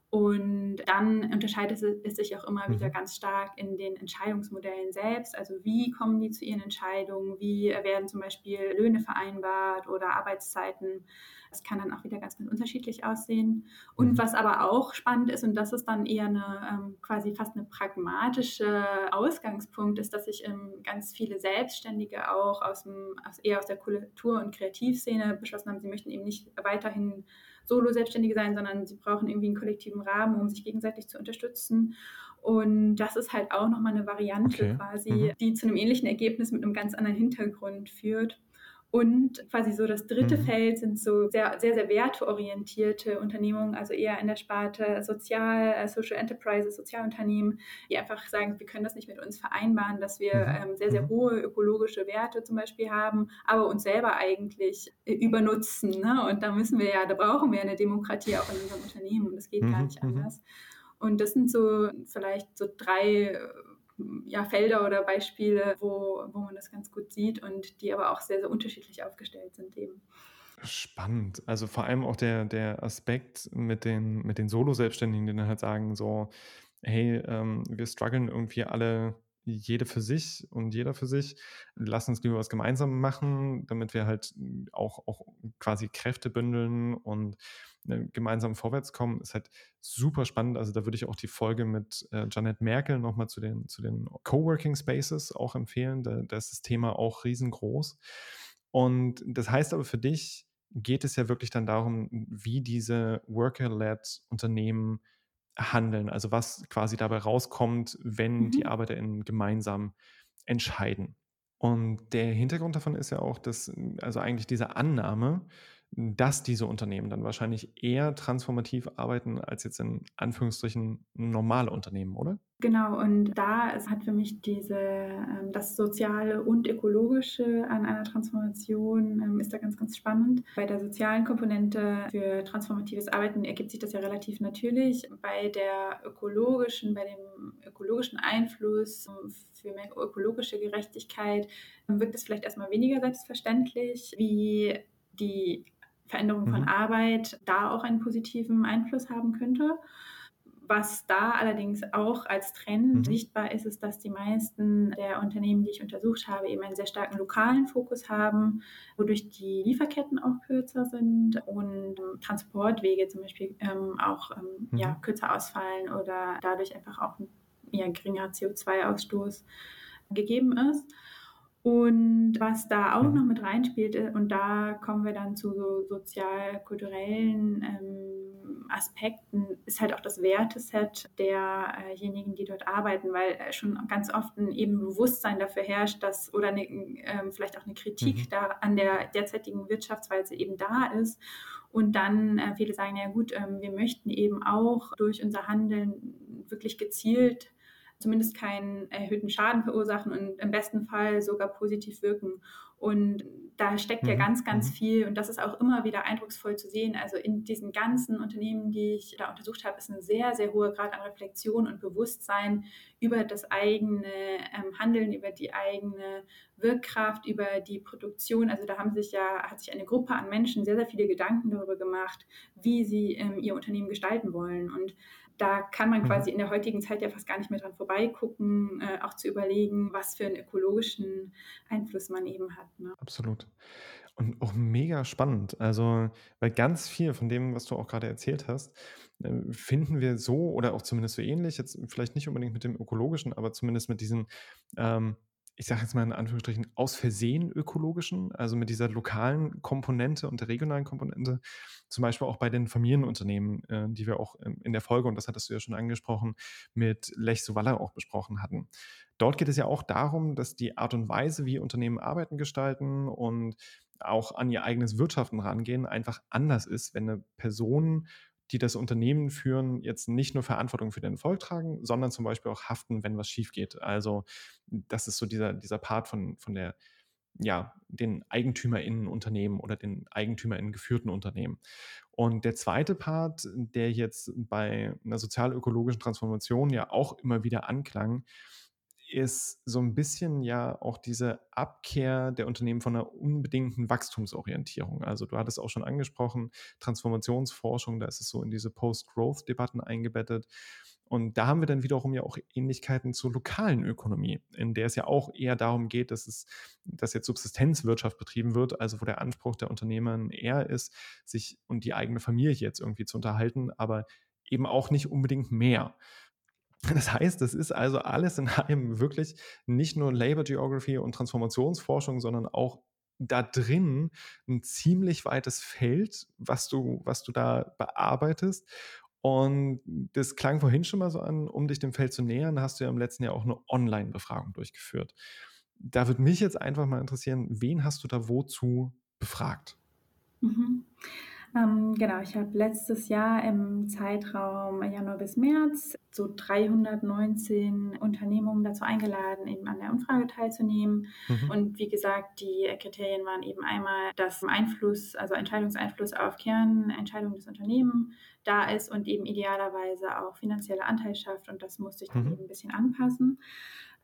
Und 0.10 0.78
dann 0.86 1.34
unterscheidet 1.34 1.82
es 1.82 2.16
sich 2.16 2.38
auch 2.38 2.46
immer 2.46 2.68
mhm. 2.68 2.74
wieder 2.74 2.90
ganz 2.90 3.16
stark 3.16 3.52
in 3.58 3.78
den 3.78 3.98
Entscheidungsmodellen 3.98 4.94
selbst. 4.94 5.38
Also 5.38 5.56
wie 5.64 5.92
kommen 5.92 6.22
die 6.22 6.32
zu 6.32 6.46
ihren 6.46 6.62
Entscheidungen? 6.62 7.40
Wie 7.40 7.70
werden 7.70 8.08
zum 8.08 8.22
Beispiel 8.22 8.60
Löhne 8.78 9.02
vereinbart 9.02 9.88
oder 9.88 10.16
Arbeitszeiten? 10.16 11.04
Das 11.50 11.64
kann 11.64 11.80
dann 11.80 11.94
auch 11.94 12.04
wieder 12.04 12.20
ganz, 12.20 12.38
ganz 12.38 12.50
unterschiedlich 12.50 13.04
aussehen. 13.04 13.66
Und 13.96 14.14
mhm. 14.14 14.18
was 14.18 14.34
aber 14.34 14.70
auch 14.70 14.94
spannend 14.94 15.32
ist, 15.32 15.44
und 15.44 15.56
das 15.56 15.74
ist 15.74 15.86
dann 15.86 16.06
eher 16.06 16.26
eine 16.26 16.70
ähm, 16.72 16.98
quasi 17.02 17.34
fast 17.34 17.56
eine 17.56 17.66
pragmatische 17.66 18.86
Ausgangspunkt, 19.12 20.00
ist, 20.00 20.14
dass 20.14 20.26
sich 20.26 20.44
ähm, 20.46 20.74
ganz 20.84 21.14
viele 21.14 21.40
Selbstständige 21.40 22.32
auch 22.32 22.62
aus 22.62 22.84
dem, 22.84 23.16
aus, 23.28 23.40
eher 23.40 23.60
aus 23.60 23.66
der 23.66 23.78
Kultur- 23.78 24.42
und 24.44 24.56
Kreativszene 24.56 25.36
beschlossen 25.36 25.70
haben, 25.70 25.80
sie 25.80 25.88
möchten 25.88 26.10
eben 26.10 26.24
nicht 26.24 26.52
weiterhin 26.64 27.26
Solo-Selbstständige 27.66 28.34
sein, 28.34 28.56
sondern 28.56 28.86
sie 28.86 28.96
brauchen 28.96 29.28
irgendwie 29.28 29.48
einen 29.48 29.58
kollektiven 29.58 30.02
Rahmen, 30.02 30.40
um 30.40 30.48
sich 30.48 30.64
gegenseitig 30.64 31.08
zu 31.08 31.18
unterstützen. 31.18 31.96
Und 32.42 32.96
das 32.96 33.18
ist 33.18 33.34
halt 33.34 33.52
auch 33.52 33.68
nochmal 33.68 33.94
eine 33.94 34.08
Variante 34.08 34.64
okay. 34.64 34.76
quasi, 34.78 35.12
mhm. 35.12 35.32
die 35.40 35.54
zu 35.54 35.68
einem 35.68 35.76
ähnlichen 35.76 36.08
Ergebnis 36.08 36.52
mit 36.52 36.64
einem 36.64 36.74
ganz 36.74 36.94
anderen 36.94 37.18
Hintergrund 37.18 37.90
führt. 37.90 38.40
Und 38.90 39.46
quasi 39.52 39.74
so 39.74 39.86
das 39.86 40.08
dritte 40.08 40.38
mhm. 40.38 40.44
Feld 40.44 40.80
sind 40.80 40.98
so 40.98 41.28
sehr, 41.30 41.60
sehr, 41.60 41.74
sehr 41.74 41.90
werteorientierte 41.90 43.20
Unternehmungen, 43.20 43.76
also 43.76 43.94
eher 43.94 44.18
in 44.20 44.28
der 44.28 44.38
Sparte 44.38 45.04
Sozial, 45.04 45.74
äh, 45.74 45.88
Social 45.90 46.18
Enterprises, 46.18 46.78
Sozialunternehmen, 46.78 47.60
die 47.90 47.98
einfach 47.98 48.26
sagen, 48.28 48.58
wir 48.58 48.66
können 48.66 48.86
das 48.86 48.96
nicht 48.96 49.10
mit 49.10 49.20
uns 49.20 49.40
vereinbaren, 49.40 50.00
dass 50.00 50.22
wir 50.22 50.36
mhm. 50.36 50.70
ähm, 50.70 50.78
sehr, 50.78 50.90
sehr 50.90 51.02
mhm. 51.02 51.10
hohe 51.10 51.40
ökologische 51.42 52.08
Werte 52.08 52.44
zum 52.44 52.56
Beispiel 52.56 52.90
haben, 52.90 53.28
aber 53.46 53.68
uns 53.68 53.84
selber 53.84 54.16
eigentlich 54.16 54.94
äh, 55.04 55.14
übernutzen. 55.14 55.90
Ne? 55.90 56.26
Und 56.30 56.42
da 56.42 56.54
müssen 56.54 56.80
wir 56.80 56.90
ja, 56.90 57.06
da 57.06 57.14
brauchen 57.14 57.52
wir 57.52 57.62
eine 57.62 57.76
Demokratie 57.76 58.38
auch 58.38 58.50
in 58.50 58.62
unserem 58.62 58.84
Unternehmen 58.84 59.28
und 59.28 59.36
das 59.36 59.50
geht 59.50 59.64
mhm. 59.64 59.72
gar 59.72 59.84
nicht 59.84 60.02
mhm. 60.02 60.10
anders. 60.10 60.42
Und 60.98 61.20
das 61.20 61.34
sind 61.34 61.52
so 61.52 61.90
vielleicht 62.06 62.58
so 62.58 62.68
drei 62.78 63.38
ja, 64.26 64.46
Felder 64.46 64.86
oder 64.86 65.04
Beispiele, 65.04 65.76
wo, 65.80 66.24
wo 66.32 66.40
man 66.40 66.56
das 66.56 66.72
ganz 66.72 66.92
gut 66.92 67.12
sieht 67.12 67.42
und 67.42 67.82
die 67.82 67.94
aber 67.94 68.12
auch 68.12 68.22
sehr, 68.22 68.40
sehr 68.40 68.50
unterschiedlich 68.50 69.04
aufgestellt 69.04 69.56
sind 69.56 69.76
eben. 69.78 70.02
Spannend. 70.64 71.44
Also 71.46 71.68
vor 71.68 71.84
allem 71.84 72.04
auch 72.04 72.16
der, 72.16 72.46
der 72.46 72.82
Aspekt 72.84 73.50
mit 73.54 73.86
den, 73.86 74.24
mit 74.24 74.38
den 74.38 74.50
Solo-Selbstständigen, 74.50 75.28
die 75.28 75.36
dann 75.36 75.48
halt 75.48 75.60
sagen, 75.60 75.96
so, 75.96 76.30
hey, 76.82 77.22
ähm, 77.28 77.64
wir 77.70 77.86
strugglen 77.86 78.28
irgendwie 78.28 78.64
alle 78.64 79.16
jede 79.48 79.86
für 79.86 80.02
sich 80.02 80.48
und 80.52 80.74
jeder 80.74 80.94
für 80.94 81.08
sich. 81.08 81.40
Lass 81.76 82.08
uns 82.08 82.22
lieber 82.22 82.38
was 82.38 82.50
gemeinsam 82.50 83.00
machen, 83.00 83.66
damit 83.68 83.94
wir 83.94 84.06
halt 84.06 84.34
auch, 84.72 85.08
auch 85.08 85.22
quasi 85.60 85.88
Kräfte 85.88 86.30
bündeln 86.30 86.94
und 86.94 87.38
Ne, 87.88 88.10
gemeinsam 88.12 88.54
vorwärts 88.54 88.92
kommen, 88.92 89.22
ist 89.22 89.34
halt 89.34 89.50
super 89.80 90.26
spannend. 90.26 90.58
Also 90.58 90.74
da 90.74 90.86
würde 90.86 90.98
ich 90.98 91.06
auch 91.06 91.16
die 91.16 91.28
Folge 91.28 91.64
mit 91.64 92.06
äh, 92.12 92.28
Janet 92.30 92.60
Merkel 92.60 93.00
nochmal 93.00 93.30
zu 93.30 93.40
den, 93.40 93.66
zu 93.70 93.82
den 93.82 94.06
Coworking 94.24 94.76
Spaces 94.76 95.32
auch 95.32 95.56
empfehlen. 95.56 96.04
Da, 96.04 96.22
da 96.22 96.36
ist 96.36 96.52
das 96.52 96.62
Thema 96.62 97.00
auch 97.00 97.24
riesengroß. 97.24 97.98
Und 98.72 99.24
das 99.26 99.50
heißt 99.50 99.74
aber 99.74 99.86
für 99.86 99.98
dich 99.98 100.46
geht 100.72 101.06
es 101.06 101.16
ja 101.16 101.30
wirklich 101.30 101.50
dann 101.50 101.66
darum, 101.66 102.10
wie 102.12 102.60
diese 102.60 103.22
Worker-led 103.26 104.22
Unternehmen 104.28 105.00
handeln. 105.58 106.10
Also 106.10 106.32
was 106.32 106.64
quasi 106.70 106.98
dabei 106.98 107.18
rauskommt, 107.18 107.98
wenn 108.02 108.46
mhm. 108.46 108.52
die 108.52 108.66
ArbeiterInnen 108.66 109.26
gemeinsam 109.26 109.94
entscheiden. 110.46 111.16
Und 111.58 112.14
der 112.14 112.34
Hintergrund 112.34 112.76
davon 112.76 112.96
ist 112.96 113.10
ja 113.10 113.20
auch, 113.20 113.40
dass 113.40 113.72
also 114.02 114.20
eigentlich 114.20 114.48
diese 114.48 114.76
Annahme, 114.76 115.42
dass 115.98 116.44
diese 116.44 116.68
Unternehmen 116.68 117.10
dann 117.10 117.24
wahrscheinlich 117.24 117.72
eher 117.84 118.14
transformativ 118.14 118.88
arbeiten 118.98 119.42
als 119.42 119.64
jetzt 119.64 119.80
in 119.80 120.06
Anführungsstrichen 120.16 121.04
normale 121.16 121.72
Unternehmen, 121.72 122.16
oder? 122.16 122.38
Genau, 122.60 123.00
und 123.00 123.36
da 123.36 123.74
hat 123.74 124.04
für 124.04 124.12
mich 124.12 124.42
diese, 124.42 124.78
ähm, 124.78 125.52
das 125.52 125.76
Soziale 125.76 126.44
und 126.44 126.68
Ökologische 126.68 127.68
an 127.70 127.86
einer 127.86 128.04
Transformation 128.04 129.22
ähm, 129.24 129.40
ist 129.40 129.54
da 129.54 129.58
ganz, 129.58 129.76
ganz 129.76 129.98
spannend. 129.98 130.44
Bei 130.56 130.66
der 130.66 130.80
sozialen 130.80 131.24
Komponente 131.24 132.08
für 132.12 132.44
transformatives 132.44 133.08
Arbeiten 133.08 133.44
ergibt 133.44 133.72
sich 133.72 133.80
das 133.80 133.94
ja 133.94 134.00
relativ 134.00 134.40
natürlich. 134.40 135.10
Bei 135.22 135.50
der 135.50 136.02
ökologischen, 136.04 136.94
bei 136.94 137.06
dem 137.06 137.54
ökologischen 137.68 138.20
Einfluss 138.20 139.08
für 139.54 139.74
mehr 139.74 139.90
ökologische 139.96 140.60
Gerechtigkeit 140.60 141.48
wirkt 141.88 142.16
es 142.16 142.24
vielleicht 142.24 142.44
erstmal 142.44 142.70
weniger 142.70 143.00
selbstverständlich, 143.00 144.14
wie 144.18 144.80
die 145.14 145.66
Veränderung 146.08 146.48
von 146.48 146.62
mhm. 146.62 146.68
Arbeit 146.68 147.40
da 147.46 147.72
auch 147.72 147.84
einen 147.84 148.00
positiven 148.00 148.66
Einfluss 148.66 149.10
haben 149.10 149.34
könnte. 149.34 149.78
Was 150.70 151.06
da 151.06 151.32
allerdings 151.32 151.82
auch 151.94 152.26
als 152.26 152.52
Trend 152.52 152.96
mhm. 152.96 153.04
sichtbar 153.06 153.54
ist, 153.54 153.66
ist, 153.66 153.82
dass 153.82 154.00
die 154.00 154.10
meisten 154.10 154.92
der 154.92 155.22
Unternehmen, 155.22 155.64
die 155.64 155.70
ich 155.70 155.82
untersucht 155.82 156.28
habe, 156.28 156.50
eben 156.50 156.62
einen 156.62 156.76
sehr 156.76 156.88
starken 156.88 157.18
lokalen 157.18 157.68
Fokus 157.68 158.10
haben, 158.10 158.64
wodurch 158.98 159.30
die 159.30 159.64
Lieferketten 159.64 160.20
auch 160.20 160.42
kürzer 160.46 160.84
sind 160.84 161.42
und 161.46 162.02
Transportwege 162.22 163.08
zum 163.08 163.22
Beispiel 163.22 163.56
ähm, 163.60 163.98
auch 164.00 164.32
ähm, 164.32 164.68
mhm. 164.72 164.78
ja, 164.78 164.96
kürzer 165.02 165.34
ausfallen 165.34 165.90
oder 165.90 166.38
dadurch 166.42 166.76
einfach 166.76 167.00
auch 167.00 167.18
ein 167.20 167.30
ja, 167.72 167.88
geringer 167.90 168.28
CO2-Ausstoß 168.28 169.46
gegeben 170.12 170.58
ist. 170.58 170.94
Und 171.68 172.40
was 172.40 172.70
da 172.70 172.98
auch 172.98 173.04
mhm. 173.04 173.14
noch 173.14 173.26
mit 173.26 173.44
reinspielt, 173.44 173.98
und 174.16 174.30
da 174.30 174.80
kommen 174.82 175.04
wir 175.04 175.12
dann 175.12 175.36
zu 175.36 175.52
so 175.52 175.82
sozial-kulturellen 175.90 177.62
ähm, 177.62 178.68
Aspekten, 178.70 179.58
ist 179.66 179.82
halt 179.82 179.94
auch 179.94 180.00
das 180.00 180.22
Werteset 180.22 181.10
derjenigen, 181.20 182.36
die 182.36 182.46
dort 182.46 182.66
arbeiten, 182.70 183.12
weil 183.12 183.32
äh, 183.34 183.52
schon 183.52 183.78
ganz 183.90 184.14
oft 184.14 184.38
ein 184.38 184.50
eben 184.54 184.80
Bewusstsein 184.80 185.40
dafür 185.40 185.64
herrscht, 185.64 186.02
dass 186.02 186.34
oder 186.34 186.48
eine, 186.48 186.64
ähm, 186.64 187.34
vielleicht 187.34 187.58
auch 187.58 187.66
eine 187.66 187.74
Kritik 187.74 188.16
mhm. 188.16 188.30
da 188.30 188.46
an 188.62 188.78
der 188.78 189.08
derzeitigen 189.08 189.68
Wirtschaftsweise 189.68 190.36
eben 190.36 190.56
da 190.56 190.94
ist. 190.98 191.22
Und 191.74 191.98
dann 191.98 192.40
äh, 192.40 192.56
viele 192.56 192.74
sagen, 192.74 192.96
ja 192.96 193.10
gut, 193.10 193.34
ähm, 193.34 193.60
wir 193.60 193.74
möchten 193.74 194.10
eben 194.10 194.42
auch 194.42 194.94
durch 194.96 195.22
unser 195.22 195.48
Handeln 195.48 196.46
wirklich 196.48 196.78
gezielt 196.78 197.52
zumindest 198.00 198.38
keinen 198.38 198.92
erhöhten 198.92 199.30
Schaden 199.30 199.64
verursachen 199.64 200.12
und 200.12 200.40
im 200.40 200.52
besten 200.52 200.86
Fall 200.86 201.22
sogar 201.22 201.48
positiv 201.48 202.02
wirken. 202.02 202.42
Und 202.80 203.26
da 203.58 203.76
steckt 203.80 204.04
mhm. 204.04 204.10
ja 204.10 204.16
ganz, 204.16 204.46
ganz 204.46 204.70
mhm. 204.70 204.74
viel 204.74 205.08
und 205.08 205.16
das 205.16 205.30
ist 205.30 205.42
auch 205.42 205.60
immer 205.60 205.84
wieder 205.84 206.06
eindrucksvoll 206.06 206.58
zu 206.58 206.70
sehen. 206.70 206.96
Also 206.96 207.18
in 207.18 207.44
diesen 207.44 207.72
ganzen 207.72 208.22
Unternehmen, 208.22 208.70
die 208.70 208.94
ich 208.94 209.16
da 209.18 209.32
untersucht 209.32 209.66
habe, 209.66 209.80
ist 209.80 209.90
ein 209.90 210.02
sehr, 210.02 210.36
sehr 210.36 210.54
hoher 210.54 210.74
Grad 210.74 210.94
an 210.94 211.02
Reflexion 211.02 211.66
und 211.66 211.80
Bewusstsein 211.80 212.66
über 213.00 213.24
das 213.24 213.50
eigene 213.50 214.06
ähm, 214.06 214.78
Handeln, 214.78 215.12
über 215.12 215.32
die 215.32 215.56
eigene 215.56 216.24
Wirkkraft, 216.56 217.26
über 217.26 217.62
die 217.68 217.80
Produktion. 217.80 218.52
Also 218.52 218.68
da 218.68 218.78
haben 218.78 218.94
sich 218.94 219.12
ja, 219.12 219.42
hat 219.42 219.60
sich 219.60 219.74
eine 219.74 219.86
Gruppe 219.86 220.14
an 220.14 220.30
Menschen 220.30 220.64
sehr, 220.64 220.76
sehr 220.76 220.88
viele 220.88 221.08
Gedanken 221.08 221.50
darüber 221.50 221.78
gemacht, 221.78 222.28
wie 222.62 222.84
sie 222.84 223.14
ähm, 223.14 223.40
ihr 223.40 223.56
Unternehmen 223.56 223.90
gestalten 223.90 224.34
wollen. 224.34 224.70
Und 224.70 224.96
da 225.38 225.62
kann 225.62 225.90
man 225.90 226.02
mhm. 226.04 226.08
quasi 226.08 226.32
in 226.32 226.38
der 226.38 226.50
heutigen 226.50 226.82
Zeit 226.82 227.02
ja 227.02 227.10
fast 227.10 227.28
gar 227.28 227.38
nicht 227.38 227.52
mehr 227.52 227.60
dran 227.60 227.76
vorbeigucken, 227.76 228.82
äh, 228.82 229.00
auch 229.04 229.14
zu 229.16 229.28
überlegen, 229.28 229.94
was 229.94 230.16
für 230.16 230.26
einen 230.26 230.38
ökologischen 230.38 231.34
Einfluss 231.70 232.10
man 232.10 232.26
eben 232.26 232.58
hat. 232.58 232.68
Ne? 232.80 232.94
Absolut. 233.00 233.48
Und 234.16 234.42
auch 234.42 234.54
mega 234.54 235.06
spannend. 235.06 235.62
Also, 235.62 236.10
weil 236.40 236.50
ganz 236.50 236.88
viel 236.88 237.14
von 237.14 237.30
dem, 237.30 237.54
was 237.54 237.66
du 237.66 237.76
auch 237.76 237.88
gerade 237.88 238.08
erzählt 238.08 238.48
hast, 238.48 238.76
äh, 239.24 239.32
finden 239.52 240.00
wir 240.00 240.18
so 240.18 240.52
oder 240.52 240.74
auch 240.74 240.82
zumindest 240.82 241.16
so 241.16 241.22
ähnlich, 241.22 241.58
jetzt 241.58 241.80
vielleicht 241.88 242.16
nicht 242.16 242.28
unbedingt 242.28 242.54
mit 242.54 242.64
dem 242.64 242.76
ökologischen, 242.76 243.34
aber 243.34 243.54
zumindest 243.54 243.90
mit 243.90 244.02
diesen 244.02 244.28
ähm, 244.76 245.18
ich 245.60 245.66
sage 245.66 245.82
jetzt 245.82 245.96
mal 245.96 246.04
in 246.04 246.14
Anführungsstrichen, 246.14 246.68
aus 246.76 246.96
Versehen 246.96 247.52
ökologischen, 247.52 248.32
also 248.32 248.56
mit 248.56 248.70
dieser 248.70 248.90
lokalen 248.90 249.62
Komponente 249.64 250.30
und 250.30 250.40
der 250.40 250.48
regionalen 250.48 250.84
Komponente, 250.84 251.42
zum 251.90 252.04
Beispiel 252.04 252.28
auch 252.28 252.38
bei 252.38 252.50
den 252.52 252.68
Familienunternehmen, 252.68 253.64
äh, 253.68 253.88
die 253.90 254.06
wir 254.06 254.20
auch 254.20 254.36
in 254.36 254.72
der 254.72 254.82
Folge, 254.82 255.08
und 255.08 255.16
das 255.16 255.28
hattest 255.28 255.50
du 255.50 255.54
ja 255.54 255.60
schon 255.60 255.74
angesprochen, 255.74 256.36
mit 256.76 257.12
Lech 257.16 257.44
Sowalla 257.44 257.74
auch 257.78 257.92
besprochen 257.92 258.44
hatten. 258.44 258.70
Dort 259.18 259.40
geht 259.40 259.48
es 259.48 259.58
ja 259.58 259.66
auch 259.66 259.82
darum, 259.82 260.36
dass 260.36 260.56
die 260.56 260.78
Art 260.78 260.94
und 260.94 261.10
Weise, 261.10 261.46
wie 261.46 261.58
Unternehmen 261.58 261.98
arbeiten 261.98 262.38
gestalten 262.38 263.08
und 263.08 263.56
auch 264.00 264.36
an 264.36 264.52
ihr 264.52 264.64
eigenes 264.64 265.00
Wirtschaften 265.00 265.40
rangehen, 265.40 265.88
einfach 265.88 266.22
anders 266.30 266.68
ist, 266.68 266.94
wenn 266.94 267.10
eine 267.10 267.24
Person 267.38 268.08
die 268.52 268.58
das 268.58 268.76
Unternehmen 268.76 269.30
führen, 269.30 269.82
jetzt 269.84 270.08
nicht 270.08 270.34
nur 270.34 270.44
Verantwortung 270.44 270.92
für 270.92 271.02
den 271.02 271.14
Erfolg 271.14 271.40
tragen, 271.40 271.84
sondern 271.86 272.12
zum 272.12 272.26
Beispiel 272.26 272.52
auch 272.52 272.64
haften, 272.64 273.04
wenn 273.04 273.18
was 273.18 273.30
schief 273.30 273.52
geht. 273.52 273.82
Also 273.82 274.24
das 274.68 275.08
ist 275.08 275.18
so 275.18 275.26
dieser, 275.26 275.54
dieser 275.54 275.78
Part 275.78 276.08
von, 276.08 276.38
von 276.38 276.56
der, 276.56 276.76
ja, 277.40 277.74
den 277.88 278.24
EigentümerInnen 278.30 279.08
Unternehmen 279.08 279.60
oder 279.60 279.76
den 279.76 280.06
EigentümerInnen 280.12 280.72
geführten 280.72 281.10
Unternehmen. 281.10 281.60
Und 282.12 282.46
der 282.46 282.56
zweite 282.56 282.96
Part, 282.96 283.48
der 283.56 283.92
jetzt 283.92 284.32
bei 284.36 284.94
einer 285.06 285.20
sozial-ökologischen 285.20 286.00
Transformation 286.00 286.70
ja 286.70 286.90
auch 286.90 287.20
immer 287.20 287.44
wieder 287.44 287.70
anklang, 287.70 288.26
ist 289.10 289.62
so 289.66 289.80
ein 289.80 289.96
bisschen 289.96 290.42
ja 290.42 290.82
auch 290.82 290.98
diese 290.98 291.40
Abkehr 291.52 292.32
der 292.32 292.48
Unternehmen 292.48 292.82
von 292.82 292.96
einer 292.96 293.14
unbedingten 293.14 293.90
Wachstumsorientierung. 293.90 295.04
Also 295.04 295.26
du 295.26 295.38
hattest 295.38 295.60
auch 295.60 295.70
schon 295.70 295.84
angesprochen, 295.84 296.52
Transformationsforschung, 296.80 298.00
da 298.00 298.08
ist 298.08 298.22
es 298.22 298.30
so 298.30 298.44
in 298.44 298.52
diese 298.52 298.70
Post-Growth-Debatten 298.70 299.82
eingebettet. 299.82 300.48
Und 301.10 301.38
da 301.38 301.48
haben 301.48 301.62
wir 301.62 301.68
dann 301.68 301.84
wiederum 301.84 302.14
ja 302.14 302.22
auch 302.24 302.38
Ähnlichkeiten 302.54 303.14
zur 303.14 303.32
lokalen 303.32 303.86
Ökonomie, 303.86 304.42
in 304.56 304.74
der 304.74 304.88
es 304.88 304.96
ja 304.96 305.06
auch 305.06 305.34
eher 305.34 305.56
darum 305.56 305.88
geht, 305.88 306.12
dass 306.12 306.28
es, 306.28 306.46
dass 306.84 307.14
jetzt 307.14 307.28
Subsistenzwirtschaft 307.28 308.18
betrieben 308.18 308.56
wird, 308.56 308.82
also 308.82 309.00
wo 309.00 309.06
der 309.06 309.22
Anspruch 309.22 309.56
der 309.56 309.70
Unternehmer 309.70 310.20
eher 310.32 310.70
ist, 310.70 310.94
sich 311.26 311.58
und 311.68 311.86
die 311.86 311.94
eigene 311.94 312.20
Familie 312.20 312.52
jetzt 312.52 312.82
irgendwie 312.82 313.06
zu 313.06 313.18
unterhalten, 313.18 313.72
aber 313.78 314.06
eben 314.50 314.66
auch 314.66 314.92
nicht 314.92 315.08
unbedingt 315.08 315.52
mehr. 315.52 315.96
Das 316.94 317.12
heißt, 317.14 317.42
es 317.42 317.54
ist 317.54 317.72
also 317.72 318.00
alles 318.00 318.38
in 318.38 318.48
einem 318.48 319.00
wirklich 319.00 319.36
nicht 319.66 319.98
nur 319.98 320.14
Labor 320.14 320.44
Geography 320.44 320.98
und 320.98 321.14
Transformationsforschung, 321.14 322.20
sondern 322.20 322.48
auch 322.48 322.80
da 323.20 323.42
drin 323.42 324.12
ein 324.48 324.62
ziemlich 324.62 325.26
weites 325.26 325.60
Feld, 325.60 326.28
was 326.38 326.68
du, 326.68 327.02
was 327.04 327.24
du 327.24 327.32
da 327.32 327.74
bearbeitest. 327.78 328.68
Und 329.22 329.82
das 330.14 330.36
klang 330.36 330.60
vorhin 330.60 330.84
schon 330.84 331.00
mal 331.00 331.10
so 331.10 331.20
an, 331.20 331.48
um 331.48 331.68
dich 331.68 331.80
dem 331.80 331.94
Feld 331.94 332.14
zu 332.14 332.22
nähern, 332.22 332.62
hast 332.62 332.80
du 332.80 332.84
ja 332.84 332.90
im 332.90 332.98
letzten 332.98 333.24
Jahr 333.24 333.34
auch 333.34 333.44
eine 333.44 333.58
Online-Befragung 333.68 334.54
durchgeführt. 334.54 335.14
Da 335.80 336.08
würde 336.08 336.22
mich 336.22 336.40
jetzt 336.40 336.62
einfach 336.62 336.86
mal 336.86 337.02
interessieren, 337.02 337.48
wen 337.50 337.84
hast 337.84 338.04
du 338.04 338.08
da 338.08 338.28
wozu 338.28 338.94
befragt? 339.20 339.78
Mhm. 340.42 340.86
Ähm, 341.56 341.96
genau, 341.96 342.22
ich 342.22 342.36
habe 342.36 342.58
letztes 342.58 343.08
Jahr 343.10 343.44
im 343.44 343.88
Zeitraum 343.88 344.84
Januar 344.84 345.18
bis 345.18 345.38
März 345.38 345.98
so 346.12 346.28
319 346.36 347.98
Unternehmungen 347.98 348.64
dazu 348.64 348.84
eingeladen, 348.84 349.48
eben 349.48 349.68
an 349.68 349.80
der 349.80 349.92
Umfrage 349.92 350.28
teilzunehmen. 350.28 351.08
Mhm. 351.28 351.50
Und 351.50 351.78
wie 351.78 351.88
gesagt, 351.88 352.42
die 352.42 352.68
Kriterien 352.82 353.26
waren 353.26 353.44
eben 353.44 353.64
einmal, 353.64 354.12
dass 354.16 354.44
Einfluss, 354.44 355.16
also 355.16 355.36
Entscheidungseinfluss 355.36 356.14
auf 356.14 356.38
Kernentscheidungen 356.38 357.36
des 357.36 357.48
Unternehmens 357.48 358.14
da 358.44 358.70
ist 358.70 358.92
und 358.92 359.08
eben 359.08 359.26
idealerweise 359.26 360.20
auch 360.20 360.38
finanzielle 360.38 360.84
Anteilschaft. 360.84 361.50
Und 361.50 361.62
das 361.62 361.80
musste 361.80 362.06
ich 362.06 362.10
dann 362.10 362.26
mhm. 362.26 362.34
eben 362.34 362.42
ein 362.44 362.48
bisschen 362.48 362.74
anpassen. 362.74 363.40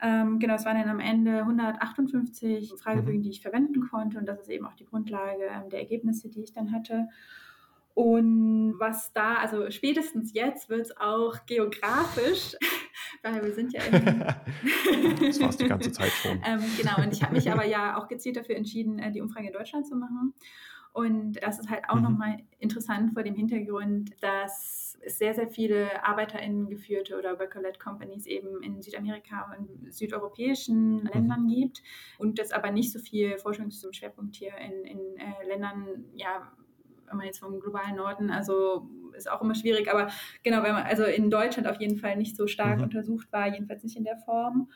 Ähm, 0.02 0.40
genau, 0.40 0.56
es 0.56 0.66
waren 0.66 0.78
dann 0.78 0.90
am 0.90 1.00
Ende 1.00 1.40
158 1.40 2.74
Fragebögen, 2.78 3.20
mhm. 3.20 3.24
die 3.24 3.30
ich 3.30 3.42
verwenden 3.42 3.88
konnte. 3.88 4.18
Und 4.18 4.26
das 4.26 4.42
ist 4.42 4.50
eben 4.50 4.66
auch 4.66 4.76
die 4.76 4.86
Grundlage 4.86 5.44
ähm, 5.44 5.70
der 5.70 5.80
Ergebnisse, 5.80 6.30
die 6.30 6.42
ich 6.42 6.52
dann 6.52 6.72
hatte. 6.72 7.08
Und 7.94 8.76
was 8.80 9.14
da, 9.14 9.36
also 9.36 9.70
spätestens 9.70 10.34
jetzt 10.34 10.70
wird 10.70 10.82
es 10.82 10.98
auch 10.98 11.46
geografisch, 11.46 12.56
weil 13.24 13.44
wir 13.44 13.54
sind 13.54 13.72
ja 13.72 13.84
in. 13.84 14.04
das 15.22 15.40
war 15.40 15.50
es 15.50 15.58
die 15.58 15.68
ganze 15.68 15.92
Zeit 15.94 16.12
schon. 16.12 16.42
ähm, 16.44 16.62
genau, 16.78 16.98
und 16.98 17.14
ich 17.14 17.22
habe 17.22 17.36
mich 17.36 17.52
aber 17.52 17.66
ja 17.66 17.98
auch 17.98 18.08
gezielt 18.08 18.36
dafür 18.36 18.56
entschieden, 18.56 18.98
äh, 18.98 19.12
die 19.12 19.22
Umfrage 19.22 19.48
in 19.48 19.54
Deutschland 19.54 19.86
zu 19.86 19.96
machen. 19.96 20.34
Und 20.92 21.34
das 21.42 21.60
ist 21.60 21.70
halt 21.70 21.84
auch 21.88 21.96
mhm. 21.96 22.04
nochmal 22.04 22.38
interessant 22.60 23.14
vor 23.14 23.24
dem 23.24 23.36
Hintergrund, 23.36 24.12
dass 24.22 24.83
es 25.06 25.18
sehr, 25.18 25.34
sehr 25.34 25.48
viele 25.48 26.04
ArbeiterInnen 26.04 26.70
geführte 26.70 27.18
oder 27.18 27.40
Worker-led 27.40 27.80
Companies 27.80 28.26
eben 28.26 28.62
in 28.64 28.82
Südamerika 28.82 29.56
und 29.58 29.94
südeuropäischen 29.94 31.04
mhm. 31.04 31.10
Ländern 31.14 31.48
gibt 31.48 31.82
und 32.18 32.40
das 32.40 32.52
aber 32.52 32.72
nicht 32.72 32.92
so 32.92 33.00
viel 33.00 33.38
Forschungsschwerpunkt 33.38 34.36
hier 34.36 34.56
in, 34.58 34.86
in 34.86 35.18
äh, 35.18 35.48
Ländern, 35.48 36.06
ja, 36.16 36.52
wenn 37.08 37.18
man 37.18 37.26
jetzt 37.26 37.40
vom 37.40 37.60
globalen 37.60 37.96
Norden, 37.96 38.30
also 38.30 38.90
ist 39.16 39.30
auch 39.30 39.42
immer 39.42 39.56
schwierig, 39.56 39.92
aber 39.92 40.10
genau, 40.42 40.64
wenn 40.64 40.74
man 40.74 40.84
also 40.84 41.04
in 41.04 41.30
Deutschland 41.30 41.68
auf 41.68 41.80
jeden 41.80 41.98
Fall 41.98 42.18
nicht 42.18 42.36
so 42.36 42.48
stark 42.48 42.78
mhm. 42.78 42.86
untersucht 42.86 43.32
war, 43.32 43.48
jedenfalls 43.48 43.84
nicht 43.84 43.98
in 43.98 44.04
der 44.04 44.18
Form. 44.18 44.70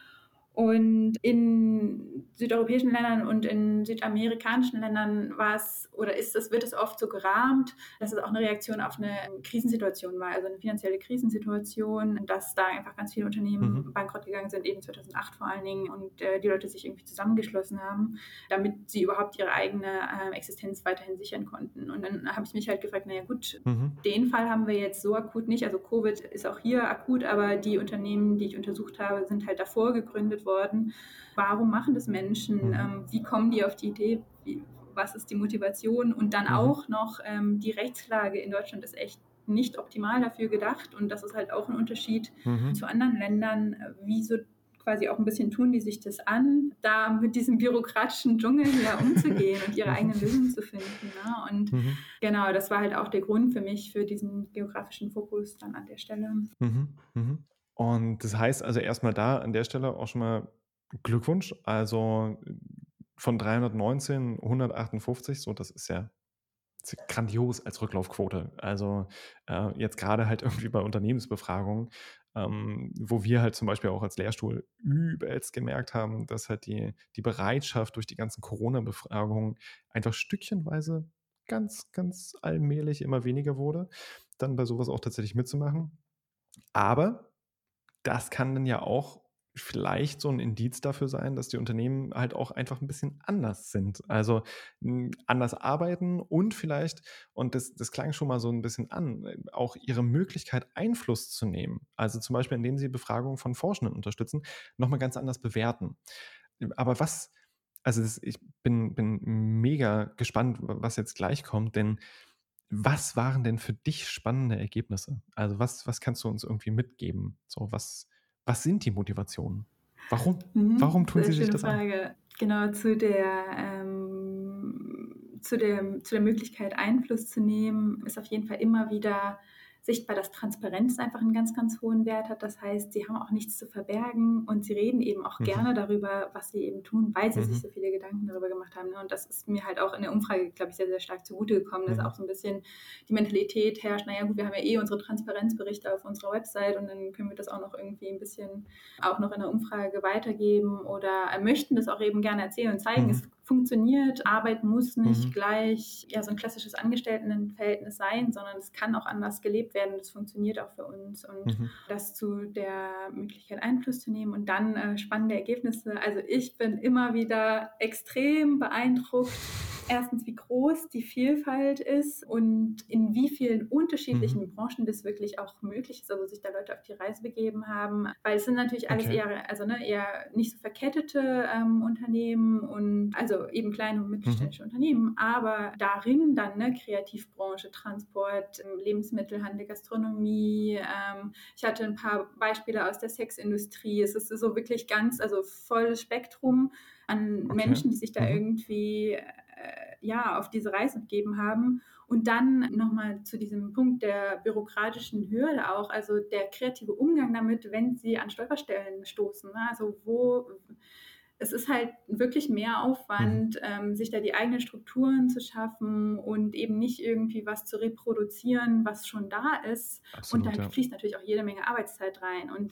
Und 0.58 1.18
in 1.22 2.26
südeuropäischen 2.34 2.90
Ländern 2.90 3.28
und 3.28 3.46
in 3.46 3.86
südamerikanischen 3.86 4.82
Ländern 4.82 5.38
war 5.38 5.56
es 5.56 5.88
oder 5.94 6.18
ist 6.18 6.36
es, 6.36 6.50
wird 6.50 6.64
es 6.64 6.74
oft 6.74 6.98
so 6.98 7.08
gerahmt, 7.08 7.76
dass 8.00 8.12
es 8.12 8.18
auch 8.18 8.30
eine 8.30 8.40
Reaktion 8.40 8.82
auf 8.82 8.98
eine 8.98 9.16
Krisensituation 9.44 10.20
war, 10.20 10.30
also 10.30 10.48
eine 10.48 10.58
finanzielle 10.58 10.98
Krisensituation, 10.98 12.26
dass 12.26 12.56
da 12.56 12.66
einfach 12.76 12.96
ganz 12.96 13.14
viele 13.14 13.28
Unternehmen 13.28 13.86
mhm. 13.86 13.94
bankrott 13.94 14.26
gegangen 14.26 14.50
sind, 14.50 14.66
eben 14.66 14.82
2008 14.82 15.36
vor 15.36 15.48
allen 15.48 15.64
Dingen, 15.64 15.92
und 15.92 16.20
äh, 16.22 16.40
die 16.40 16.48
Leute 16.48 16.68
sich 16.68 16.86
irgendwie 16.86 17.06
zusammengeschlossen 17.06 17.80
haben, 17.80 18.18
damit 18.50 18.90
sie 18.90 19.04
überhaupt 19.04 19.38
ihre 19.38 19.52
eigene 19.52 19.86
äh, 19.86 20.36
Existenz 20.36 20.84
weiterhin 20.86 21.18
sichern 21.18 21.46
konnten. 21.46 21.92
Und 21.92 22.04
dann 22.04 22.36
habe 22.36 22.48
ich 22.48 22.56
mich 22.56 22.68
halt 22.68 22.82
gefragt, 22.82 23.06
naja 23.06 23.24
gut, 23.24 23.62
mhm. 23.64 23.92
den 24.04 24.26
Fall 24.26 24.50
haben 24.50 24.66
wir 24.66 24.76
jetzt 24.76 25.04
so 25.04 25.14
akut 25.14 25.48
nicht, 25.48 25.64
also 25.64 25.78
Covid 25.78 26.20
ist 26.20 26.48
auch 26.48 26.58
hier 26.58 26.90
akut, 26.90 27.24
aber 27.24 27.58
die 27.58 27.78
Unternehmen, 27.78 28.40
die 28.40 28.46
ich 28.46 28.58
untersucht 28.58 28.98
habe, 28.98 29.24
sind 29.28 29.46
halt 29.46 29.60
davor 29.60 29.94
gegründet 29.94 30.47
worden. 30.48 30.94
Warum 31.36 31.70
machen 31.70 31.94
das 31.94 32.08
Menschen? 32.08 32.70
Mhm. 32.70 32.74
Ähm, 32.74 33.06
wie 33.12 33.22
kommen 33.22 33.52
die 33.52 33.64
auf 33.64 33.76
die 33.76 33.90
Idee? 33.90 34.24
Wie, 34.44 34.64
was 34.96 35.14
ist 35.14 35.30
die 35.30 35.36
Motivation? 35.36 36.12
Und 36.12 36.34
dann 36.34 36.46
mhm. 36.46 36.54
auch 36.54 36.88
noch 36.88 37.20
ähm, 37.24 37.60
die 37.60 37.70
Rechtslage 37.70 38.40
in 38.40 38.50
Deutschland 38.50 38.84
ist 38.84 38.98
echt 38.98 39.22
nicht 39.46 39.78
optimal 39.78 40.20
dafür 40.20 40.48
gedacht. 40.48 40.96
Und 40.96 41.10
das 41.10 41.24
ist 41.24 41.36
halt 41.36 41.54
auch 41.54 41.70
ein 41.70 41.76
Unterschied 41.76 42.32
mhm. 42.44 42.74
zu 42.74 42.88
anderen 42.88 43.18
Ländern. 43.18 43.76
Wieso 44.04 44.38
quasi 44.88 45.10
auch 45.10 45.20
ein 45.20 45.26
bisschen 45.26 45.52
tun 45.52 45.74
die 45.74 45.82
sich 45.82 46.00
das 46.00 46.22
an, 46.22 46.74
da 46.82 47.10
mit 47.10 47.36
diesem 47.36 47.58
bürokratischen 47.58 48.38
Dschungel 48.38 48.66
hier 48.66 48.98
umzugehen 49.02 49.60
und 49.68 49.76
ihre 49.76 49.92
eigene 49.92 50.14
Lösung 50.14 50.50
zu 50.50 50.62
finden. 50.62 50.86
Ne? 51.26 51.36
Und 51.52 51.74
mhm. 51.74 51.98
genau, 52.22 52.54
das 52.54 52.72
war 52.72 52.80
halt 52.80 52.96
auch 52.96 53.10
der 53.10 53.20
Grund 53.20 53.52
für 53.52 53.60
mich, 53.60 53.92
für 53.92 54.06
diesen 54.06 54.50
geografischen 54.54 55.12
Fokus 55.12 55.58
dann 55.58 55.76
an 55.76 55.88
der 55.88 55.98
Stelle. 55.98 56.30
Mhm. 56.60 56.88
Und 57.78 58.24
das 58.24 58.36
heißt 58.36 58.64
also 58.64 58.80
erstmal 58.80 59.14
da 59.14 59.38
an 59.38 59.54
der 59.54 59.64
Stelle 59.64 59.96
auch 59.96 60.08
schon 60.08 60.20
mal 60.20 60.52
Glückwunsch. 61.04 61.54
Also 61.64 62.42
von 63.16 63.38
319, 63.38 64.40
158, 64.42 65.42
so 65.42 65.54
das 65.54 65.70
ist 65.70 65.88
ja 65.88 66.10
grandios 67.08 67.64
als 67.64 67.80
Rücklaufquote. 67.82 68.52
Also 68.58 69.08
äh, 69.48 69.78
jetzt 69.78 69.98
gerade 69.98 70.28
halt 70.28 70.42
irgendwie 70.44 70.70
bei 70.70 70.80
Unternehmensbefragungen, 70.80 71.92
ähm, 72.36 72.94
wo 73.00 73.24
wir 73.24 73.44
halt 73.44 73.54
zum 73.54 73.68
Beispiel 73.68 73.92
auch 73.92 74.02
als 74.02 74.18
Lehrstuhl 74.18 74.68
übelst 74.80 75.54
gemerkt 75.54 75.94
haben, 75.94 76.26
dass 76.26 76.50
halt 76.50 76.66
die, 76.66 76.96
die 77.16 77.22
Bereitschaft 77.22 77.96
durch 77.96 78.08
die 78.08 78.16
ganzen 78.16 78.42
Corona-Befragungen 78.42 79.60
einfach 79.90 80.14
stückchenweise 80.14 81.08
ganz, 81.48 81.92
ganz 81.92 82.34
allmählich 82.42 83.04
immer 83.04 83.24
weniger 83.24 83.56
wurde, 83.56 83.88
dann 84.40 84.56
bei 84.56 84.66
sowas 84.66 84.90
auch 84.90 85.00
tatsächlich 85.00 85.36
mitzumachen. 85.36 85.98
Aber 86.74 87.27
das 88.08 88.30
kann 88.30 88.56
dann 88.56 88.66
ja 88.66 88.82
auch 88.82 89.22
vielleicht 89.56 90.22
so 90.22 90.30
ein 90.30 90.40
Indiz 90.40 90.82
dafür 90.82 91.08
sein, 91.08 91.36
dass 91.36 91.48
die 91.48 91.58
Unternehmen 91.58 92.14
halt 92.14 92.34
auch 92.34 92.52
einfach 92.52 92.82
ein 92.82 92.88
bisschen 92.88 93.20
anders 93.26 93.72
sind. 93.72 94.02
Also 94.08 94.44
anders 95.26 95.54
arbeiten 95.56 96.20
und 96.22 96.54
vielleicht, 96.54 97.02
und 97.34 97.56
das, 97.56 97.74
das 97.74 97.92
klang 97.92 98.14
schon 98.14 98.28
mal 98.28 98.40
so 98.40 98.50
ein 98.52 98.62
bisschen 98.62 98.92
an, 98.92 99.26
auch 99.52 99.76
ihre 99.76 100.04
Möglichkeit, 100.04 100.68
Einfluss 100.76 101.32
zu 101.32 101.46
nehmen. 101.48 101.82
Also 101.96 102.20
zum 102.20 102.36
Beispiel, 102.36 102.58
indem 102.58 102.78
sie 102.78 102.88
Befragungen 102.88 103.38
von 103.38 103.56
Forschenden 103.56 103.96
unterstützen, 103.96 104.44
nochmal 104.78 105.00
ganz 105.00 105.18
anders 105.18 105.40
bewerten. 105.40 105.98
Aber 106.76 107.00
was, 107.00 107.32
also 107.84 108.02
das, 108.02 108.20
ich 108.22 108.40
bin, 108.64 108.94
bin 108.96 109.20
mega 109.24 110.06
gespannt, 110.18 110.60
was 110.62 110.98
jetzt 110.98 111.16
gleich 111.16 111.44
kommt, 111.44 111.76
denn 111.76 112.00
was 112.70 113.16
waren 113.16 113.44
denn 113.44 113.58
für 113.58 113.74
dich 113.74 114.08
spannende 114.08 114.58
Ergebnisse? 114.58 115.22
Also 115.36 115.60
was, 115.60 115.88
was 115.88 116.02
kannst 116.02 116.24
du 116.24 116.30
uns 116.30 116.44
irgendwie 116.44 116.72
mitgeben? 116.72 117.38
So, 117.48 117.72
was, 117.72 118.08
was 118.46 118.64
sind 118.64 118.86
die 118.86 118.92
Motivationen? 118.92 119.66
Warum? 120.10 120.40
Mhm, 120.54 120.80
Warum 120.80 121.06
tun 121.06 121.24
Sie 121.24 121.34
sich 121.34 121.50
das 121.50 121.62
Frage. 121.62 122.10
an? 122.10 122.16
Genau, 122.40 122.72
zu 122.72 122.96
der, 122.96 123.46
ähm, 123.58 125.40
zu, 125.42 125.58
der, 125.58 126.04
zu 126.04 126.16
der 126.16 126.22
Möglichkeit, 126.22 126.78
Einfluss 126.78 127.28
zu 127.28 127.42
nehmen, 127.42 128.04
ist 128.06 128.18
auf 128.18 128.26
jeden 128.26 128.46
Fall 128.48 128.58
immer 128.58 128.90
wieder 128.90 129.40
sichtbar, 129.88 130.18
dass 130.18 130.32
Transparenz 130.32 131.00
einfach 131.00 131.22
einen 131.22 131.32
ganz, 131.32 131.56
ganz 131.56 131.82
hohen 131.82 132.06
Wert 132.06 132.28
hat. 132.28 132.44
Das 132.44 132.62
heißt, 132.62 132.92
sie 132.92 133.08
haben 133.08 133.16
auch 133.16 133.32
nichts 133.32 133.58
zu 133.58 133.66
verbergen 133.66 134.44
und 134.46 134.66
sie 134.66 134.74
reden 134.74 135.02
eben 135.02 135.26
auch 135.26 135.40
mhm. 135.40 135.46
gerne 135.46 135.74
darüber, 135.74 136.30
was 136.34 136.52
sie 136.52 136.66
eben 136.66 136.84
tun, 136.84 137.12
weil 137.16 137.32
sie 137.32 137.40
mhm. 137.40 137.46
sich 137.46 137.62
so 137.62 137.70
viele 137.70 137.90
Gedanken 137.92 138.28
darüber 138.28 138.50
gemacht 138.50 138.76
haben. 138.76 138.90
Ne? 138.90 139.00
Und 139.00 139.14
das 139.14 139.26
ist 139.26 139.48
mir 139.48 139.66
halt 139.66 139.80
auch 139.80 139.94
in 139.94 140.02
der 140.02 140.12
Umfrage, 140.12 140.52
glaube 140.52 140.72
ich, 140.72 140.76
sehr, 140.76 140.88
sehr 140.88 141.00
stark 141.00 141.26
zugute 141.26 141.64
gekommen, 141.64 141.86
dass 141.88 142.00
mhm. 142.00 142.06
auch 142.06 142.14
so 142.14 142.22
ein 142.22 142.28
bisschen 142.28 142.64
die 143.08 143.14
Mentalität 143.14 143.82
herrscht, 143.82 144.08
naja 144.08 144.26
gut, 144.26 144.36
wir 144.36 144.46
haben 144.46 144.54
ja 144.54 144.64
eh 144.64 144.78
unsere 144.78 145.00
Transparenzberichte 145.00 145.94
auf 145.94 146.04
unserer 146.04 146.34
Website 146.34 146.76
und 146.76 146.88
dann 146.88 147.14
können 147.14 147.30
wir 147.30 147.38
das 147.38 147.48
auch 147.48 147.62
noch 147.62 147.74
irgendwie 147.74 148.10
ein 148.10 148.20
bisschen 148.20 148.66
auch 149.02 149.20
noch 149.20 149.32
in 149.32 149.40
der 149.40 149.50
Umfrage 149.50 150.04
weitergeben 150.04 150.82
oder 150.82 151.30
möchten 151.42 151.78
das 151.78 151.88
auch 151.88 152.02
eben 152.02 152.22
gerne 152.22 152.42
erzählen 152.42 152.74
und 152.74 152.80
zeigen. 152.80 153.06
Mhm. 153.06 153.12
Es 153.12 153.24
funktioniert. 153.48 154.28
Arbeit 154.28 154.64
muss 154.64 154.98
nicht 154.98 155.26
mhm. 155.26 155.32
gleich 155.32 156.06
ja, 156.10 156.22
so 156.22 156.32
ein 156.32 156.36
klassisches 156.36 156.76
Angestelltenverhältnis 156.76 157.96
sein, 157.96 158.34
sondern 158.34 158.58
es 158.58 158.74
kann 158.74 158.94
auch 158.94 159.06
anders 159.06 159.42
gelebt 159.42 159.74
werden. 159.74 159.94
Das 159.98 160.10
funktioniert 160.10 160.60
auch 160.60 160.72
für 160.72 160.86
uns. 160.86 161.26
Und 161.26 161.58
mhm. 161.58 161.70
das 161.88 162.14
zu 162.14 162.44
der 162.46 162.90
Möglichkeit 163.14 163.64
Einfluss 163.64 164.02
zu 164.02 164.12
nehmen 164.12 164.34
und 164.34 164.48
dann 164.48 164.76
äh, 164.76 164.98
spannende 164.98 165.36
Ergebnisse. 165.36 165.94
Also 166.06 166.20
ich 166.28 166.58
bin 166.58 166.78
immer 166.78 167.14
wieder 167.14 167.72
extrem 167.80 168.60
beeindruckt 168.60 169.32
erstens, 169.90 170.26
wie 170.26 170.36
groß 170.36 170.90
die 170.90 171.02
Vielfalt 171.02 171.80
ist 171.80 172.26
und 172.26 172.84
in 172.88 173.14
wie 173.14 173.30
vielen 173.30 173.68
unterschiedlichen 173.68 174.42
mhm. 174.42 174.56
Branchen 174.56 174.86
das 174.86 175.04
wirklich 175.04 175.40
auch 175.40 175.62
möglich 175.62 176.02
ist, 176.02 176.12
also 176.12 176.26
sich 176.26 176.42
da 176.42 176.50
Leute 176.50 176.74
auf 176.74 176.82
die 176.82 176.94
Reise 176.94 177.22
begeben 177.22 177.68
haben. 177.68 178.08
Weil 178.24 178.38
es 178.38 178.46
sind 178.46 178.56
natürlich 178.56 178.90
alles 178.90 179.06
okay. 179.06 179.18
eher, 179.18 179.50
also 179.50 179.66
ne, 179.66 179.86
eher 179.86 180.08
nicht 180.34 180.52
so 180.52 180.58
verkettete 180.60 181.48
ähm, 181.54 181.82
Unternehmen 181.82 182.60
und 182.60 183.14
also 183.16 183.48
eben 183.50 183.72
kleine 183.72 184.04
und 184.04 184.10
mittelständische 184.10 184.64
mhm. 184.64 184.70
Unternehmen, 184.70 185.16
aber 185.18 185.74
darin 185.78 186.36
dann 186.36 186.58
ne, 186.58 186.74
Kreativbranche, 186.74 187.72
Transport, 187.72 188.60
ähm, 188.60 188.80
Lebensmittelhandel, 188.80 189.68
Gastronomie. 189.68 190.80
Ähm, 190.80 191.34
ich 191.56 191.64
hatte 191.64 191.84
ein 191.84 191.96
paar 191.96 192.30
Beispiele 192.40 192.90
aus 192.90 193.00
der 193.00 193.10
Sexindustrie. 193.10 194.02
Es 194.02 194.16
ist 194.16 194.28
so 194.28 194.56
wirklich 194.56 194.88
ganz, 194.88 195.20
also 195.20 195.44
volles 195.44 196.02
Spektrum 196.02 196.72
an 197.08 197.46
okay. 197.46 197.56
Menschen, 197.56 197.90
die 197.90 197.96
sich 197.96 198.12
da 198.12 198.22
mhm. 198.22 198.28
irgendwie 198.28 199.18
ja, 200.02 200.40
auf 200.40 200.50
diese 200.50 200.74
Reise 200.74 201.00
gegeben 201.00 201.38
haben. 201.38 201.82
Und 202.08 202.28
dann 202.28 202.60
nochmal 202.72 203.24
zu 203.24 203.38
diesem 203.38 203.74
Punkt 203.74 204.02
der 204.02 204.38
bürokratischen 204.38 205.30
Hürde 205.30 205.76
auch, 205.76 205.90
also 205.90 206.20
der 206.20 206.48
kreative 206.50 206.94
Umgang 206.94 207.34
damit, 207.34 207.70
wenn 207.72 207.98
sie 207.98 208.18
an 208.18 208.30
Stolperstellen 208.30 209.06
stoßen. 209.06 209.52
Ne? 209.52 209.68
Also 209.70 209.98
wo 210.06 210.50
es 211.40 211.54
ist 211.54 211.70
halt 211.70 211.90
wirklich 212.08 212.50
mehr 212.50 212.84
Aufwand, 212.84 213.56
mhm. 213.56 213.62
ähm, 213.62 213.96
sich 213.96 214.10
da 214.10 214.20
die 214.20 214.34
eigenen 214.34 214.60
Strukturen 214.60 215.30
zu 215.30 215.40
schaffen 215.40 216.18
und 216.18 216.56
eben 216.56 216.80
nicht 216.80 217.00
irgendwie 217.00 217.46
was 217.46 217.66
zu 217.66 217.78
reproduzieren, 217.78 218.86
was 218.86 219.08
schon 219.08 219.30
da 219.30 219.62
ist. 219.70 220.02
Absolut, 220.14 220.48
und 220.48 220.56
da 220.56 220.64
ja. 220.64 220.70
fließt 220.70 220.92
natürlich 220.92 221.18
auch 221.18 221.24
jede 221.24 221.44
Menge 221.44 221.68
Arbeitszeit 221.68 222.22
rein. 222.22 222.50
Und 222.50 222.72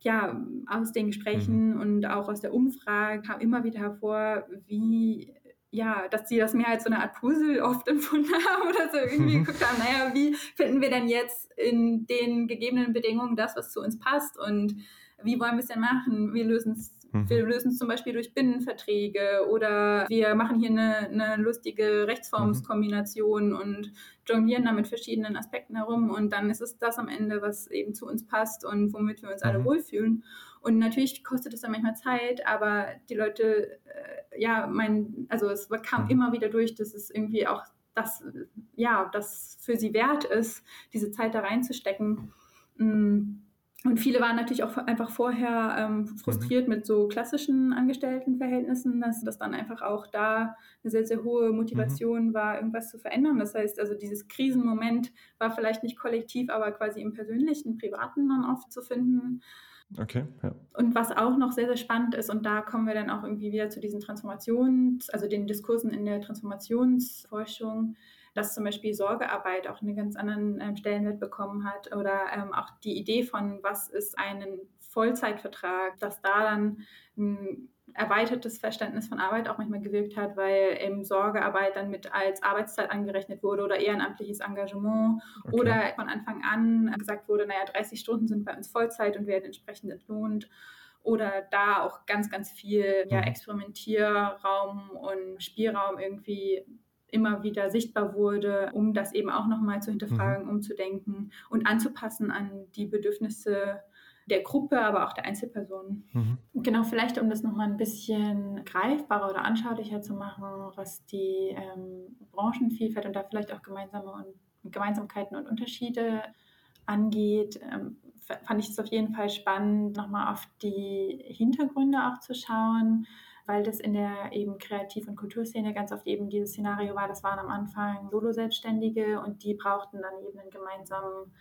ja, 0.00 0.40
aus 0.66 0.92
den 0.92 1.06
Gesprächen 1.06 1.74
mhm. 1.74 1.80
und 1.80 2.06
auch 2.06 2.28
aus 2.28 2.40
der 2.40 2.52
Umfrage 2.52 3.22
kam 3.22 3.40
immer 3.40 3.64
wieder 3.64 3.80
hervor, 3.80 4.46
wie 4.66 5.34
ja, 5.76 6.08
dass 6.08 6.28
sie 6.28 6.38
das 6.38 6.54
mehr 6.54 6.68
als 6.68 6.84
so 6.84 6.90
eine 6.90 7.02
Art 7.02 7.14
Puzzle 7.14 7.60
oft 7.62 7.86
empfunden 7.86 8.32
haben 8.32 8.68
oder 8.68 8.88
so 8.90 8.96
irgendwie 8.96 9.36
mhm. 9.36 9.44
geguckt 9.44 9.64
haben, 9.64 9.78
naja, 9.78 10.14
wie 10.14 10.34
finden 10.34 10.80
wir 10.80 10.90
denn 10.90 11.08
jetzt 11.08 11.52
in 11.56 12.06
den 12.06 12.48
gegebenen 12.48 12.92
Bedingungen 12.92 13.36
das, 13.36 13.56
was 13.56 13.72
zu 13.72 13.80
uns 13.80 13.98
passt 13.98 14.38
und 14.38 14.76
wie 15.22 15.40
wollen 15.40 15.52
wir 15.52 15.60
es 15.60 15.68
denn 15.68 15.80
machen? 15.80 16.34
Wir 16.34 16.44
lösen 16.44 16.72
es 16.72 16.92
mhm. 17.12 17.28
wir 17.28 17.42
lösen 17.44 17.70
es 17.70 17.78
zum 17.78 17.88
Beispiel 17.88 18.12
durch 18.12 18.34
Binnenverträge 18.34 19.46
oder 19.50 20.06
wir 20.08 20.34
machen 20.34 20.58
hier 20.58 20.70
eine, 20.70 21.08
eine 21.08 21.42
lustige 21.42 22.06
Rechtsformskombination 22.06 23.50
mhm. 23.50 23.56
und 23.56 23.92
jonglieren 24.26 24.64
da 24.64 24.72
mit 24.72 24.88
verschiedenen 24.88 25.36
Aspekten 25.36 25.76
herum 25.76 26.10
und 26.10 26.32
dann 26.32 26.50
ist 26.50 26.60
es 26.60 26.78
das 26.78 26.98
am 26.98 27.08
Ende, 27.08 27.42
was 27.42 27.66
eben 27.68 27.94
zu 27.94 28.06
uns 28.06 28.26
passt 28.26 28.64
und 28.64 28.92
womit 28.92 29.22
wir 29.22 29.30
uns 29.30 29.42
alle 29.42 29.60
mhm. 29.60 29.64
wohlfühlen. 29.64 30.24
Und 30.66 30.80
natürlich 30.80 31.22
kostet 31.22 31.54
es 31.54 31.60
dann 31.60 31.70
manchmal 31.70 31.94
Zeit, 31.94 32.44
aber 32.44 32.88
die 33.08 33.14
Leute, 33.14 33.78
äh, 33.84 34.42
ja, 34.42 34.66
mein, 34.66 35.26
also 35.28 35.48
es 35.48 35.68
kam 35.84 36.06
mhm. 36.06 36.10
immer 36.10 36.32
wieder 36.32 36.48
durch, 36.48 36.74
dass 36.74 36.92
es 36.92 37.08
irgendwie 37.08 37.46
auch 37.46 37.62
das, 37.94 38.24
ja, 38.74 39.08
das 39.12 39.58
für 39.60 39.76
sie 39.76 39.94
wert 39.94 40.24
ist, 40.24 40.64
diese 40.92 41.12
Zeit 41.12 41.36
da 41.36 41.40
reinzustecken. 41.40 42.32
Mm. 42.78 43.42
Und 43.84 43.98
viele 43.98 44.20
waren 44.20 44.36
natürlich 44.36 44.64
auch 44.64 44.76
einfach 44.78 45.10
vorher 45.10 45.76
ähm, 45.78 46.06
frustriert 46.06 46.66
mhm. 46.66 46.74
mit 46.74 46.86
so 46.86 47.08
klassischen 47.08 47.72
Angestelltenverhältnissen, 47.72 49.00
dass 49.00 49.22
das 49.22 49.38
dann 49.38 49.54
einfach 49.54 49.82
auch 49.82 50.06
da 50.06 50.56
eine 50.82 50.90
sehr, 50.90 51.06
sehr 51.06 51.22
hohe 51.22 51.52
Motivation 51.52 52.28
mhm. 52.28 52.34
war, 52.34 52.56
irgendwas 52.56 52.90
zu 52.90 52.98
verändern. 52.98 53.38
Das 53.38 53.54
heißt, 53.54 53.78
also 53.78 53.94
dieses 53.94 54.28
Krisenmoment 54.28 55.12
war 55.38 55.50
vielleicht 55.50 55.82
nicht 55.82 55.98
kollektiv, 55.98 56.50
aber 56.50 56.72
quasi 56.72 57.00
im 57.00 57.12
persönlichen, 57.12 57.78
privaten 57.78 58.28
dann 58.28 58.44
oft 58.44 58.72
zu 58.72 58.82
finden. 58.82 59.42
Okay, 59.98 60.24
ja. 60.42 60.54
Und 60.74 60.94
was 60.94 61.12
auch 61.12 61.36
noch 61.36 61.52
sehr, 61.52 61.66
sehr 61.66 61.76
spannend 61.76 62.14
ist, 62.16 62.28
und 62.28 62.44
da 62.44 62.60
kommen 62.60 62.86
wir 62.86 62.94
dann 62.94 63.10
auch 63.10 63.22
irgendwie 63.22 63.52
wieder 63.52 63.68
zu 63.70 63.78
diesen 63.80 64.00
Transformations-, 64.00 65.10
also 65.10 65.28
den 65.28 65.46
Diskursen 65.46 65.90
in 65.90 66.04
der 66.04 66.20
Transformationsforschung, 66.20 67.94
dass 68.36 68.54
zum 68.54 68.64
Beispiel 68.64 68.92
Sorgearbeit 68.94 69.66
auch 69.66 69.80
einen 69.80 69.96
ganz 69.96 70.16
anderen 70.16 70.60
ähm, 70.60 70.76
Stellenwert 70.76 71.20
bekommen 71.20 71.64
hat 71.64 71.94
oder 71.94 72.26
ähm, 72.34 72.52
auch 72.52 72.70
die 72.84 72.98
Idee 72.98 73.22
von, 73.22 73.60
was 73.62 73.88
ist 73.88 74.18
ein 74.18 74.58
Vollzeitvertrag, 74.78 75.98
dass 75.98 76.20
da 76.20 76.42
dann 76.42 76.78
ein 77.16 77.68
erweitertes 77.94 78.58
Verständnis 78.58 79.08
von 79.08 79.20
Arbeit 79.20 79.48
auch 79.48 79.58
manchmal 79.58 79.80
gewirkt 79.80 80.16
hat, 80.16 80.36
weil 80.36 80.78
eben 80.80 81.04
Sorgearbeit 81.04 81.76
dann 81.76 81.90
mit 81.90 82.12
als 82.12 82.42
Arbeitszeit 82.42 82.90
angerechnet 82.90 83.42
wurde 83.42 83.64
oder 83.64 83.78
ehrenamtliches 83.78 84.40
Engagement 84.40 85.22
okay. 85.44 85.56
oder 85.56 85.92
von 85.94 86.08
Anfang 86.08 86.42
an 86.44 86.94
gesagt 86.98 87.28
wurde, 87.28 87.46
naja, 87.46 87.64
30 87.72 87.98
Stunden 87.98 88.28
sind 88.28 88.44
bei 88.44 88.54
uns 88.54 88.68
Vollzeit 88.68 89.16
und 89.16 89.26
werden 89.26 89.44
entsprechend 89.44 89.92
entlohnt 89.92 90.48
oder 91.02 91.46
da 91.50 91.82
auch 91.82 92.04
ganz, 92.04 92.28
ganz 92.28 92.50
viel 92.50 93.06
ja, 93.08 93.18
mhm. 93.18 93.28
Experimentierraum 93.28 94.90
und 94.90 95.42
Spielraum 95.42 95.98
irgendwie 95.98 96.66
immer 97.16 97.42
wieder 97.42 97.70
sichtbar 97.70 98.14
wurde, 98.14 98.70
um 98.74 98.94
das 98.94 99.12
eben 99.14 99.30
auch 99.30 99.46
nochmal 99.46 99.82
zu 99.82 99.90
hinterfragen, 99.90 100.44
mhm. 100.44 100.50
umzudenken 100.50 101.32
und 101.50 101.66
anzupassen 101.66 102.30
an 102.30 102.50
die 102.76 102.86
Bedürfnisse 102.86 103.80
der 104.26 104.42
Gruppe, 104.42 104.80
aber 104.80 105.06
auch 105.06 105.12
der 105.12 105.24
Einzelpersonen. 105.24 106.04
Mhm. 106.12 106.38
Genau, 106.54 106.82
vielleicht 106.82 107.18
um 107.18 107.30
das 107.30 107.42
nochmal 107.42 107.68
ein 107.68 107.76
bisschen 107.76 108.64
greifbarer 108.64 109.30
oder 109.30 109.44
anschaulicher 109.44 110.02
zu 110.02 110.14
machen, 110.14 110.44
was 110.74 111.04
die 111.06 111.54
ähm, 111.56 112.16
Branchenvielfalt 112.32 113.06
und 113.06 113.14
da 113.14 113.22
vielleicht 113.22 113.52
auch 113.52 113.62
gemeinsame 113.62 114.12
und 114.12 114.72
Gemeinsamkeiten 114.72 115.36
und 115.36 115.48
Unterschiede 115.48 116.22
angeht, 116.86 117.60
ähm, 117.72 117.96
fand 118.44 118.60
ich 118.60 118.70
es 118.70 118.78
auf 118.78 118.86
jeden 118.86 119.14
Fall 119.14 119.30
spannend, 119.30 119.96
nochmal 119.96 120.32
auf 120.32 120.48
die 120.60 121.22
Hintergründe 121.28 121.98
auch 121.98 122.18
zu 122.18 122.34
schauen, 122.34 123.06
weil 123.46 123.62
das 123.62 123.80
in 123.80 123.94
der 123.94 124.32
eben 124.32 124.58
Kreativ- 124.58 125.08
und 125.08 125.16
Kulturszene 125.16 125.72
ganz 125.72 125.92
oft 125.92 126.06
eben 126.06 126.28
dieses 126.28 126.50
Szenario 126.50 126.94
war, 126.94 127.08
das 127.08 127.22
waren 127.22 127.38
am 127.38 127.48
Anfang 127.48 128.10
Solo-Selbstständige 128.10 129.20
und 129.20 129.44
die 129.44 129.54
brauchten 129.54 130.02
dann 130.02 130.18
eben 130.28 130.38
einen 130.38 130.50
gemeinsamen 130.50 131.32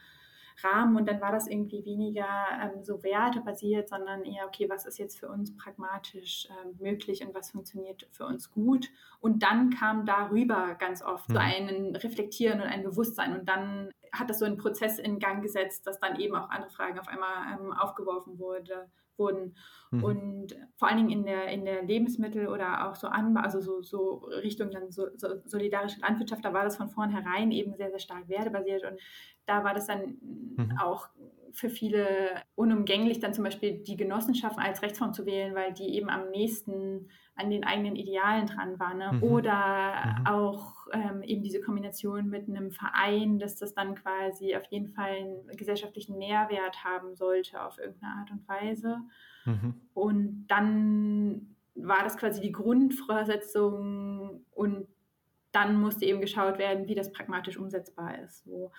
Rahmen 0.63 0.95
und 0.95 1.07
dann 1.07 1.19
war 1.19 1.31
das 1.31 1.47
irgendwie 1.47 1.83
weniger 1.83 2.27
ähm, 2.61 2.83
so 2.83 3.03
wertebasiert, 3.03 3.89
sondern 3.89 4.23
eher, 4.23 4.45
okay, 4.45 4.69
was 4.69 4.85
ist 4.85 4.97
jetzt 4.97 5.19
für 5.19 5.27
uns 5.27 5.55
pragmatisch 5.57 6.47
ähm, 6.49 6.75
möglich 6.79 7.25
und 7.25 7.35
was 7.35 7.51
funktioniert 7.51 8.07
für 8.11 8.25
uns 8.25 8.51
gut. 8.51 8.87
Und 9.19 9.43
dann 9.43 9.69
kam 9.69 10.05
darüber 10.05 10.75
ganz 10.75 11.01
oft 11.01 11.27
mhm. 11.29 11.33
so 11.33 11.39
ein 11.39 11.95
Reflektieren 11.97 12.61
und 12.61 12.67
ein 12.67 12.83
Bewusstsein 12.83 13.37
und 13.37 13.49
dann 13.49 13.91
hat 14.13 14.29
das 14.29 14.39
so 14.39 14.45
einen 14.45 14.57
Prozess 14.57 14.97
in 14.97 15.19
Gang 15.19 15.41
gesetzt, 15.41 15.85
dass 15.87 15.99
dann 15.99 16.19
eben 16.19 16.35
auch 16.35 16.49
andere 16.49 16.71
Fragen 16.71 16.99
auf 16.99 17.07
einmal 17.09 17.59
ähm, 17.59 17.73
aufgeworfen 17.73 18.39
wurde, 18.39 18.89
wurden. 19.17 19.55
Mhm. 19.91 20.03
Und 20.03 20.55
vor 20.77 20.87
allen 20.87 20.97
Dingen 20.97 21.09
in 21.09 21.25
der, 21.25 21.47
in 21.47 21.65
der 21.65 21.83
Lebensmittel- 21.83 22.47
oder 22.47 22.89
auch 22.89 22.95
so 22.95 23.07
Anbau, 23.07 23.41
also 23.41 23.61
so, 23.61 23.81
so 23.81 24.25
Richtung 24.43 24.71
dann 24.71 24.91
so, 24.91 25.07
so 25.15 25.27
solidarische 25.45 26.01
Landwirtschaft, 26.01 26.43
da 26.43 26.53
war 26.53 26.63
das 26.63 26.77
von 26.77 26.89
vornherein 26.89 27.51
eben 27.51 27.75
sehr, 27.75 27.89
sehr 27.89 27.99
stark 27.99 28.27
werdebasiert. 28.29 28.83
Und 28.83 28.99
da 29.45 29.63
war 29.63 29.73
das 29.73 29.87
dann 29.87 30.17
mhm. 30.21 30.77
auch 30.79 31.09
für 31.55 31.69
viele 31.69 32.41
unumgänglich, 32.55 33.19
dann 33.19 33.33
zum 33.33 33.45
Beispiel 33.45 33.81
die 33.81 33.95
Genossenschaften 33.95 34.61
als 34.61 34.81
Rechtsform 34.81 35.13
zu 35.13 35.25
wählen, 35.25 35.55
weil 35.55 35.73
die 35.73 35.95
eben 35.95 36.09
am 36.09 36.29
nächsten 36.29 37.09
an 37.37 37.49
den 37.49 37.63
eigenen 37.63 37.95
Idealen 37.95 38.45
dran 38.45 38.77
waren. 38.79 38.97
Ne? 38.97 39.13
Mhm. 39.13 39.23
Oder 39.23 40.17
mhm. 40.19 40.27
auch 40.27 40.87
ähm, 40.91 41.21
eben 41.23 41.43
diese 41.43 41.61
Kombination 41.61 42.29
mit 42.29 42.47
einem 42.47 42.71
Verein, 42.71 43.39
dass 43.39 43.55
das 43.55 43.73
dann 43.73 43.95
quasi 43.95 44.55
auf 44.55 44.65
jeden 44.69 44.89
Fall 44.89 45.15
einen 45.15 45.47
gesellschaftlichen 45.57 46.17
Mehrwert 46.17 46.83
haben 46.83 47.15
sollte 47.15 47.61
auf 47.61 47.77
irgendeine 47.77 48.13
Art 48.15 48.31
und 48.31 48.47
Weise. 48.47 48.99
Mhm. 49.45 49.75
Und 49.93 50.47
dann 50.47 51.55
war 51.75 52.03
das 52.03 52.17
quasi 52.17 52.41
die 52.41 52.51
Grundvoraussetzung 52.51 54.45
und 54.51 54.87
dann 55.51 55.79
musste 55.79 56.05
eben 56.05 56.19
geschaut 56.19 56.57
werden, 56.57 56.87
wie 56.87 56.95
das 56.95 57.13
pragmatisch 57.13 57.57
umsetzbar 57.57 58.19
ist. 58.19 58.43
So. 58.43 58.71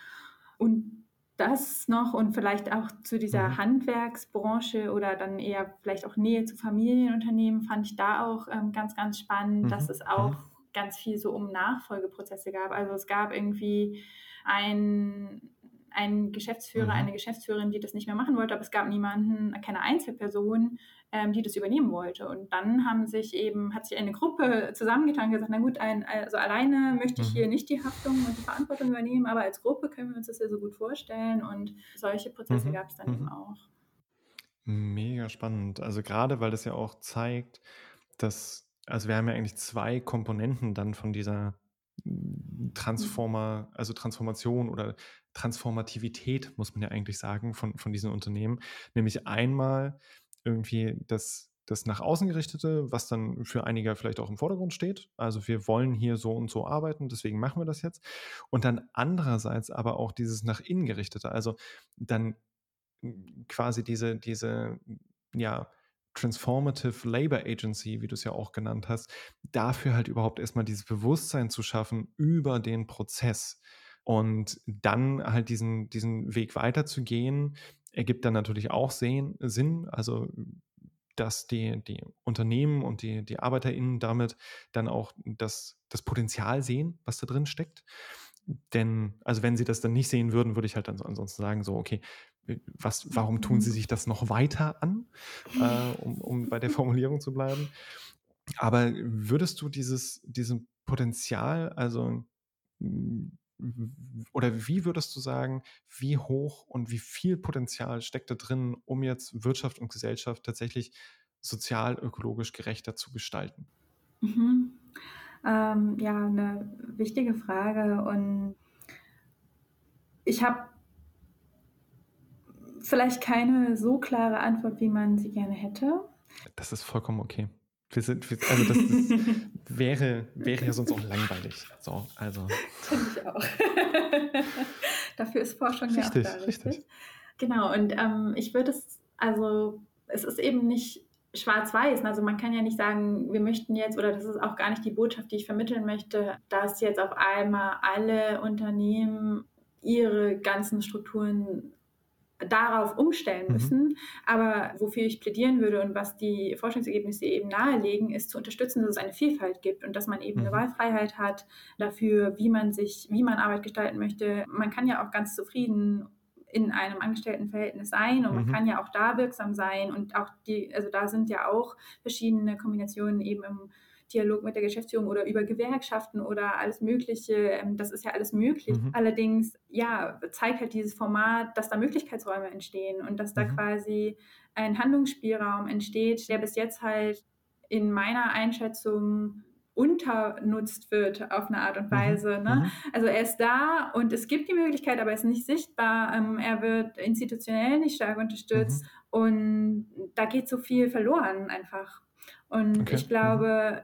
Und 0.58 1.05
das 1.36 1.86
noch 1.88 2.14
und 2.14 2.32
vielleicht 2.32 2.72
auch 2.72 2.88
zu 3.04 3.18
dieser 3.18 3.48
mhm. 3.48 3.56
Handwerksbranche 3.58 4.92
oder 4.92 5.16
dann 5.16 5.38
eher 5.38 5.74
vielleicht 5.82 6.06
auch 6.06 6.16
Nähe 6.16 6.44
zu 6.44 6.56
Familienunternehmen 6.56 7.62
fand 7.62 7.86
ich 7.86 7.96
da 7.96 8.26
auch 8.26 8.48
ähm, 8.48 8.72
ganz, 8.72 8.96
ganz 8.96 9.18
spannend, 9.18 9.64
mhm. 9.64 9.68
dass 9.68 9.88
es 9.88 10.00
auch 10.00 10.30
mhm. 10.30 10.36
ganz 10.72 10.96
viel 10.98 11.18
so 11.18 11.32
um 11.32 11.50
Nachfolgeprozesse 11.50 12.52
gab. 12.52 12.70
Also 12.70 12.92
es 12.92 13.06
gab 13.06 13.32
irgendwie 13.32 14.02
ein 14.44 15.42
ein 15.96 16.30
Geschäftsführer, 16.30 16.84
mhm. 16.84 16.90
eine 16.90 17.12
Geschäftsführerin, 17.12 17.70
die 17.70 17.80
das 17.80 17.94
nicht 17.94 18.06
mehr 18.06 18.14
machen 18.14 18.36
wollte, 18.36 18.54
aber 18.54 18.62
es 18.62 18.70
gab 18.70 18.86
niemanden, 18.86 19.58
keine 19.62 19.80
Einzelperson, 19.80 20.78
ähm, 21.10 21.32
die 21.32 21.40
das 21.40 21.56
übernehmen 21.56 21.90
wollte. 21.90 22.28
Und 22.28 22.52
dann 22.52 22.84
haben 22.84 23.06
sich 23.06 23.34
eben, 23.34 23.74
hat 23.74 23.86
sich 23.86 23.96
eine 23.96 24.12
Gruppe 24.12 24.72
zusammengetan 24.74 25.26
und 25.26 25.32
gesagt, 25.32 25.50
na 25.50 25.58
gut, 25.58 25.78
ein, 25.78 26.04
also 26.04 26.36
alleine 26.36 26.96
möchte 26.98 27.22
ich 27.22 27.30
mhm. 27.30 27.32
hier 27.32 27.48
nicht 27.48 27.70
die 27.70 27.82
Haftung 27.82 28.14
und 28.14 28.36
die 28.36 28.42
Verantwortung 28.42 28.88
übernehmen, 28.88 29.26
aber 29.26 29.40
als 29.40 29.62
Gruppe 29.62 29.88
können 29.88 30.10
wir 30.10 30.16
uns 30.18 30.26
das 30.26 30.38
ja 30.38 30.48
so 30.48 30.58
gut 30.58 30.74
vorstellen. 30.74 31.42
Und 31.42 31.74
solche 31.94 32.30
Prozesse 32.30 32.68
mhm. 32.68 32.72
gab 32.72 32.90
es 32.90 32.96
dann 32.96 33.12
eben 33.12 33.24
mhm. 33.24 33.32
auch. 33.32 33.56
Mega 34.66 35.30
spannend. 35.30 35.80
Also 35.80 36.02
gerade, 36.02 36.40
weil 36.40 36.50
das 36.50 36.64
ja 36.64 36.74
auch 36.74 36.96
zeigt, 36.96 37.62
dass, 38.18 38.68
also 38.86 39.08
wir 39.08 39.16
haben 39.16 39.28
ja 39.28 39.34
eigentlich 39.34 39.56
zwei 39.56 40.00
Komponenten 40.00 40.74
dann 40.74 40.92
von 40.92 41.14
dieser 41.14 41.54
Transformer, 42.74 43.70
also 43.74 43.92
Transformation 43.92 44.68
oder 44.68 44.96
Transformativität, 45.34 46.56
muss 46.56 46.74
man 46.74 46.82
ja 46.82 46.88
eigentlich 46.88 47.18
sagen, 47.18 47.54
von, 47.54 47.76
von 47.76 47.92
diesen 47.92 48.10
Unternehmen. 48.10 48.60
Nämlich 48.94 49.26
einmal 49.26 49.98
irgendwie 50.44 50.96
das, 51.06 51.50
das 51.66 51.84
nach 51.84 52.00
außen 52.00 52.28
gerichtete, 52.28 52.90
was 52.92 53.08
dann 53.08 53.44
für 53.44 53.64
einige 53.64 53.96
vielleicht 53.96 54.20
auch 54.20 54.30
im 54.30 54.38
Vordergrund 54.38 54.72
steht. 54.72 55.10
Also 55.16 55.46
wir 55.48 55.66
wollen 55.66 55.92
hier 55.92 56.16
so 56.16 56.32
und 56.32 56.50
so 56.50 56.66
arbeiten, 56.66 57.08
deswegen 57.08 57.40
machen 57.40 57.60
wir 57.60 57.66
das 57.66 57.82
jetzt. 57.82 58.04
Und 58.50 58.64
dann 58.64 58.88
andererseits 58.92 59.70
aber 59.70 59.98
auch 59.98 60.12
dieses 60.12 60.42
nach 60.42 60.60
innen 60.60 60.86
gerichtete, 60.86 61.32
also 61.32 61.56
dann 61.96 62.36
quasi 63.48 63.84
diese, 63.84 64.16
diese, 64.16 64.78
ja, 65.34 65.70
Transformative 66.16 67.08
Labor 67.08 67.40
Agency, 67.40 68.00
wie 68.00 68.08
du 68.08 68.14
es 68.14 68.24
ja 68.24 68.32
auch 68.32 68.52
genannt 68.52 68.88
hast, 68.88 69.12
dafür 69.42 69.94
halt 69.94 70.08
überhaupt 70.08 70.38
erstmal 70.38 70.64
dieses 70.64 70.84
Bewusstsein 70.84 71.50
zu 71.50 71.62
schaffen 71.62 72.12
über 72.16 72.58
den 72.58 72.86
Prozess 72.86 73.60
und 74.04 74.60
dann 74.66 75.22
halt 75.22 75.48
diesen, 75.48 75.90
diesen 75.90 76.34
Weg 76.34 76.56
weiterzugehen, 76.56 77.56
ergibt 77.92 78.24
dann 78.24 78.34
natürlich 78.34 78.70
auch 78.70 78.90
Sehen, 78.90 79.36
Sinn, 79.40 79.88
also 79.90 80.28
dass 81.16 81.46
die, 81.46 81.82
die 81.82 82.02
Unternehmen 82.24 82.82
und 82.82 83.02
die, 83.02 83.24
die 83.24 83.38
ArbeiterInnen 83.38 83.98
damit 84.00 84.36
dann 84.72 84.86
auch 84.86 85.12
das, 85.24 85.78
das 85.88 86.02
Potenzial 86.02 86.62
sehen, 86.62 86.98
was 87.04 87.16
da 87.16 87.26
drin 87.26 87.46
steckt. 87.46 87.84
Denn, 88.74 89.14
also 89.24 89.42
wenn 89.42 89.56
sie 89.56 89.64
das 89.64 89.80
dann 89.80 89.92
nicht 89.92 90.08
sehen 90.08 90.32
würden, 90.32 90.54
würde 90.54 90.66
ich 90.66 90.76
halt 90.76 90.88
dann 90.88 91.00
ansonsten 91.00 91.42
sagen, 91.42 91.64
so, 91.64 91.74
okay, 91.74 92.00
was, 92.78 93.06
warum 93.14 93.40
tun 93.40 93.60
sie 93.60 93.70
mhm. 93.70 93.74
sich 93.74 93.86
das 93.86 94.06
noch 94.06 94.28
weiter 94.28 94.82
an, 94.82 95.06
äh, 95.60 96.02
um, 96.02 96.20
um 96.20 96.48
bei 96.48 96.58
der 96.58 96.70
Formulierung 96.70 97.20
zu 97.20 97.32
bleiben? 97.32 97.68
Aber 98.58 98.92
würdest 98.94 99.60
du 99.60 99.68
dieses, 99.68 100.20
diesem 100.24 100.68
Potenzial, 100.84 101.70
also 101.70 102.24
oder 104.32 104.68
wie 104.68 104.84
würdest 104.84 105.16
du 105.16 105.20
sagen, 105.20 105.62
wie 105.98 106.18
hoch 106.18 106.66
und 106.68 106.90
wie 106.90 106.98
viel 106.98 107.36
Potenzial 107.36 108.02
steckt 108.02 108.30
da 108.30 108.34
drin, 108.34 108.76
um 108.84 109.02
jetzt 109.02 109.44
Wirtschaft 109.44 109.78
und 109.78 109.90
Gesellschaft 109.90 110.44
tatsächlich 110.44 110.92
sozial, 111.40 111.94
ökologisch 111.94 112.52
gerechter 112.52 112.96
zu 112.96 113.12
gestalten? 113.12 113.66
Mhm. 114.20 114.72
Ähm, 115.44 115.98
ja, 115.98 116.26
eine 116.26 116.76
wichtige 116.96 117.34
Frage 117.34 118.02
und 118.02 118.56
ich 120.24 120.42
habe 120.42 120.68
vielleicht 122.86 123.20
keine 123.20 123.76
so 123.76 123.98
klare 123.98 124.38
Antwort, 124.38 124.80
wie 124.80 124.88
man 124.88 125.18
sie 125.18 125.30
gerne 125.30 125.54
hätte. 125.54 126.04
Das 126.54 126.72
ist 126.72 126.82
vollkommen 126.82 127.20
okay. 127.20 127.48
Wir 127.90 128.02
sind, 128.02 128.28
wir, 128.30 128.38
also 128.50 128.64
das 128.64 128.76
ist, 128.76 129.12
wäre, 129.68 130.26
wäre 130.34 130.64
ja 130.64 130.72
sonst 130.72 130.92
auch 130.92 131.02
langweilig. 131.02 131.66
So, 131.80 132.06
also. 132.16 132.46
Finde 132.82 133.04
ich 133.14 133.26
auch. 133.26 133.44
Dafür 135.16 135.40
ist 135.40 135.58
Forschung 135.58 135.88
richtig, 135.88 136.24
ja 136.24 136.30
auch 136.30 136.38
da, 136.38 136.44
richtig? 136.44 136.66
richtig. 136.66 136.86
Genau, 137.38 137.72
und 137.72 137.92
ähm, 137.92 138.34
ich 138.36 138.54
würde 138.54 138.70
es, 138.70 138.98
also 139.16 139.80
es 140.08 140.24
ist 140.24 140.38
eben 140.38 140.66
nicht 140.66 141.04
schwarz-weiß. 141.34 142.04
Also 142.04 142.22
man 142.22 142.38
kann 142.38 142.52
ja 142.52 142.62
nicht 142.62 142.76
sagen, 142.76 143.32
wir 143.32 143.40
möchten 143.40 143.76
jetzt, 143.76 143.98
oder 143.98 144.12
das 144.12 144.24
ist 144.24 144.42
auch 144.42 144.56
gar 144.56 144.70
nicht 144.70 144.84
die 144.84 144.90
Botschaft, 144.90 145.30
die 145.30 145.36
ich 145.36 145.46
vermitteln 145.46 145.84
möchte, 145.84 146.38
dass 146.48 146.80
jetzt 146.80 146.98
auf 146.98 147.12
einmal 147.12 147.76
alle 147.82 148.40
Unternehmen 148.40 149.44
ihre 149.82 150.38
ganzen 150.38 150.82
Strukturen 150.82 151.72
darauf 152.38 152.98
umstellen 152.98 153.46
mhm. 153.48 153.52
müssen. 153.52 153.84
Mhm. 153.84 153.96
Aber 154.26 154.74
wofür 154.78 155.04
ich 155.04 155.20
plädieren 155.20 155.60
würde 155.60 155.82
und 155.82 155.94
was 155.94 156.16
die 156.16 156.56
Forschungsergebnisse 156.58 157.24
eben 157.24 157.48
nahelegen, 157.48 158.10
ist 158.10 158.30
zu 158.30 158.38
unterstützen, 158.38 158.82
dass 158.82 158.90
es 158.90 158.96
eine 158.96 159.12
Vielfalt 159.12 159.62
gibt 159.62 159.84
und 159.84 159.94
dass 159.94 160.06
man 160.06 160.20
eben 160.20 160.40
mhm. 160.40 160.46
eine 160.46 160.56
Wahlfreiheit 160.56 161.18
hat 161.18 161.46
dafür, 161.78 162.36
wie 162.38 162.50
man 162.50 162.72
sich, 162.72 163.08
wie 163.10 163.22
man 163.22 163.34
Arbeit 163.34 163.62
gestalten 163.62 163.98
möchte. 163.98 164.44
Man 164.48 164.70
kann 164.70 164.86
ja 164.86 165.04
auch 165.06 165.10
ganz 165.10 165.34
zufrieden 165.34 166.08
in 166.52 166.70
einem 166.70 167.00
Angestelltenverhältnis 167.00 167.90
sein 167.90 168.24
und 168.24 168.34
man 168.34 168.46
mhm. 168.46 168.52
kann 168.52 168.66
ja 168.66 168.82
auch 168.82 168.88
da 168.88 169.16
wirksam 169.18 169.54
sein 169.54 169.92
und 169.92 170.14
auch 170.14 170.30
die, 170.46 170.74
also 170.74 170.88
da 170.90 171.08
sind 171.08 171.28
ja 171.28 171.48
auch 171.48 171.76
verschiedene 172.00 172.56
Kombinationen 172.56 173.20
eben 173.20 173.44
im 173.44 173.70
Dialog 174.12 174.42
mit 174.42 174.54
der 174.54 174.62
Geschäftsführung 174.62 175.08
oder 175.08 175.26
über 175.26 175.42
Gewerkschaften 175.42 176.20
oder 176.20 176.58
alles 176.58 176.80
Mögliche. 176.80 177.34
Ähm, 177.34 177.76
das 177.76 177.90
ist 177.90 178.04
ja 178.04 178.12
alles 178.12 178.32
möglich. 178.32 178.78
Mhm. 178.78 178.90
Allerdings, 178.92 179.58
ja, 179.68 180.20
zeigt 180.32 180.60
halt 180.60 180.72
dieses 180.74 180.94
Format, 180.94 181.56
dass 181.56 181.68
da 181.68 181.76
Möglichkeitsräume 181.76 182.50
entstehen 182.50 183.06
und 183.06 183.18
dass 183.18 183.34
da 183.34 183.44
mhm. 183.44 183.56
quasi 183.56 184.16
ein 184.54 184.78
Handlungsspielraum 184.78 185.66
entsteht, 185.66 186.28
der 186.28 186.38
bis 186.38 186.54
jetzt 186.56 186.82
halt 186.82 187.24
in 187.68 187.92
meiner 187.92 188.32
Einschätzung 188.32 189.42
unternutzt 189.74 190.90
wird 190.90 191.30
auf 191.30 191.48
eine 191.48 191.58
Art 191.58 191.76
und 191.76 191.86
mhm. 191.86 191.90
Weise. 191.90 192.38
Ne? 192.38 192.62
Mhm. 192.64 192.70
Also 192.92 193.06
er 193.06 193.20
ist 193.20 193.36
da 193.36 193.90
und 193.92 194.12
es 194.12 194.26
gibt 194.26 194.48
die 194.48 194.54
Möglichkeit, 194.54 194.98
aber 194.98 195.10
er 195.10 195.16
ist 195.16 195.24
nicht 195.24 195.44
sichtbar. 195.44 196.14
Ähm, 196.14 196.38
er 196.38 196.62
wird 196.62 196.96
institutionell 196.96 197.78
nicht 197.78 197.96
stark 197.96 198.16
unterstützt 198.16 198.84
mhm. 198.84 198.88
und 199.10 199.86
da 200.14 200.24
geht 200.24 200.48
so 200.48 200.56
viel 200.56 200.88
verloren 200.88 201.50
einfach. 201.50 202.00
Und 202.48 202.80
okay. 202.80 202.94
ich 202.94 203.08
glaube, 203.08 203.82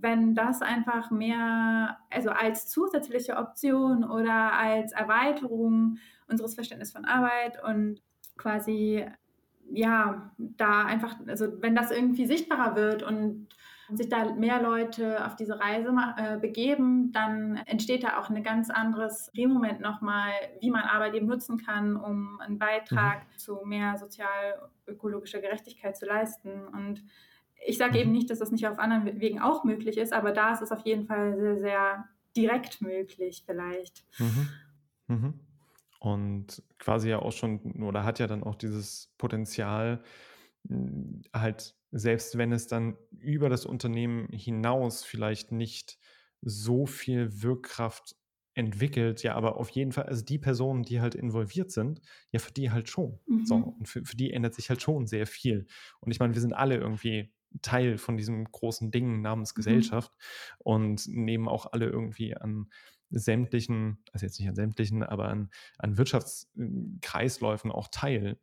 wenn 0.00 0.34
das 0.34 0.62
einfach 0.62 1.10
mehr, 1.10 1.98
also 2.10 2.30
als 2.30 2.68
zusätzliche 2.68 3.36
Option 3.36 4.04
oder 4.04 4.52
als 4.52 4.92
Erweiterung 4.92 5.98
unseres 6.28 6.54
Verständnisses 6.54 6.94
von 6.94 7.04
Arbeit 7.04 7.62
und 7.64 8.02
quasi, 8.36 9.06
ja, 9.70 10.32
da 10.38 10.84
einfach, 10.84 11.16
also 11.26 11.60
wenn 11.60 11.74
das 11.74 11.90
irgendwie 11.90 12.26
sichtbarer 12.26 12.76
wird 12.76 13.02
und 13.02 13.48
sich 13.90 14.08
da 14.08 14.34
mehr 14.34 14.60
Leute 14.60 15.24
auf 15.24 15.34
diese 15.34 15.58
Reise 15.58 15.94
äh, 16.16 16.36
begeben, 16.38 17.10
dann 17.12 17.56
entsteht 17.66 18.04
da 18.04 18.18
auch 18.18 18.28
ein 18.28 18.42
ganz 18.42 18.68
anderes 18.68 19.30
Drehmoment 19.34 19.80
nochmal, 19.80 20.30
wie 20.60 20.70
man 20.70 20.82
Arbeit 20.82 21.14
eben 21.14 21.26
nutzen 21.26 21.58
kann, 21.58 21.96
um 21.96 22.38
einen 22.40 22.58
Beitrag 22.58 23.22
mhm. 23.22 23.38
zu 23.38 23.60
mehr 23.64 23.96
sozial-ökologischer 23.96 25.40
Gerechtigkeit 25.40 25.96
zu 25.96 26.04
leisten. 26.04 26.68
Und 26.68 27.02
ich 27.66 27.78
sage 27.78 27.92
mhm. 27.94 27.98
eben 27.98 28.12
nicht, 28.12 28.30
dass 28.30 28.38
das 28.38 28.50
nicht 28.50 28.66
auf 28.66 28.78
anderen 28.78 29.20
Wegen 29.20 29.40
auch 29.40 29.64
möglich 29.64 29.98
ist, 29.98 30.12
aber 30.12 30.32
da 30.32 30.52
ist 30.52 30.62
es 30.62 30.72
auf 30.72 30.84
jeden 30.84 31.06
Fall 31.06 31.36
sehr, 31.36 31.58
sehr 31.58 32.08
direkt 32.36 32.80
möglich 32.80 33.42
vielleicht. 33.44 34.04
Mhm. 34.18 34.48
Mhm. 35.08 35.34
Und 36.00 36.62
quasi 36.78 37.10
ja 37.10 37.18
auch 37.18 37.32
schon, 37.32 37.82
oder 37.82 38.04
hat 38.04 38.20
ja 38.20 38.26
dann 38.26 38.44
auch 38.44 38.54
dieses 38.54 39.12
Potenzial, 39.18 40.02
hm, 40.68 41.22
halt, 41.34 41.74
selbst 41.90 42.38
wenn 42.38 42.52
es 42.52 42.66
dann 42.66 42.96
über 43.10 43.48
das 43.48 43.66
Unternehmen 43.66 44.28
hinaus 44.30 45.04
vielleicht 45.04 45.50
nicht 45.50 45.98
so 46.40 46.86
viel 46.86 47.42
Wirkkraft 47.42 48.14
entwickelt, 48.54 49.22
ja, 49.22 49.34
aber 49.34 49.56
auf 49.56 49.70
jeden 49.70 49.92
Fall, 49.92 50.06
also 50.06 50.24
die 50.24 50.38
Personen, 50.38 50.82
die 50.82 51.00
halt 51.00 51.14
involviert 51.14 51.70
sind, 51.70 52.00
ja, 52.32 52.38
für 52.38 52.52
die 52.52 52.70
halt 52.70 52.88
schon. 52.88 53.18
Mhm. 53.26 53.46
So, 53.46 53.54
und 53.54 53.88
für, 53.88 54.04
für 54.04 54.16
die 54.16 54.32
ändert 54.32 54.54
sich 54.54 54.68
halt 54.68 54.82
schon 54.82 55.06
sehr 55.06 55.26
viel. 55.26 55.66
Und 56.00 56.10
ich 56.10 56.18
meine, 56.18 56.34
wir 56.34 56.40
sind 56.40 56.52
alle 56.52 56.76
irgendwie 56.76 57.32
Teil 57.62 57.98
von 57.98 58.16
diesem 58.16 58.44
großen 58.44 58.90
Ding 58.90 59.20
namens 59.20 59.52
mhm. 59.52 59.56
Gesellschaft 59.56 60.12
mhm. 60.12 60.56
und 60.58 61.08
nehmen 61.08 61.48
auch 61.48 61.72
alle 61.72 61.86
irgendwie 61.86 62.36
an 62.36 62.68
sämtlichen, 63.10 64.02
also 64.12 64.26
jetzt 64.26 64.38
nicht 64.38 64.48
an 64.48 64.54
sämtlichen, 64.54 65.02
aber 65.02 65.28
an, 65.28 65.50
an 65.78 65.96
Wirtschaftskreisläufen 65.96 67.70
auch 67.70 67.88
teil. 67.90 68.38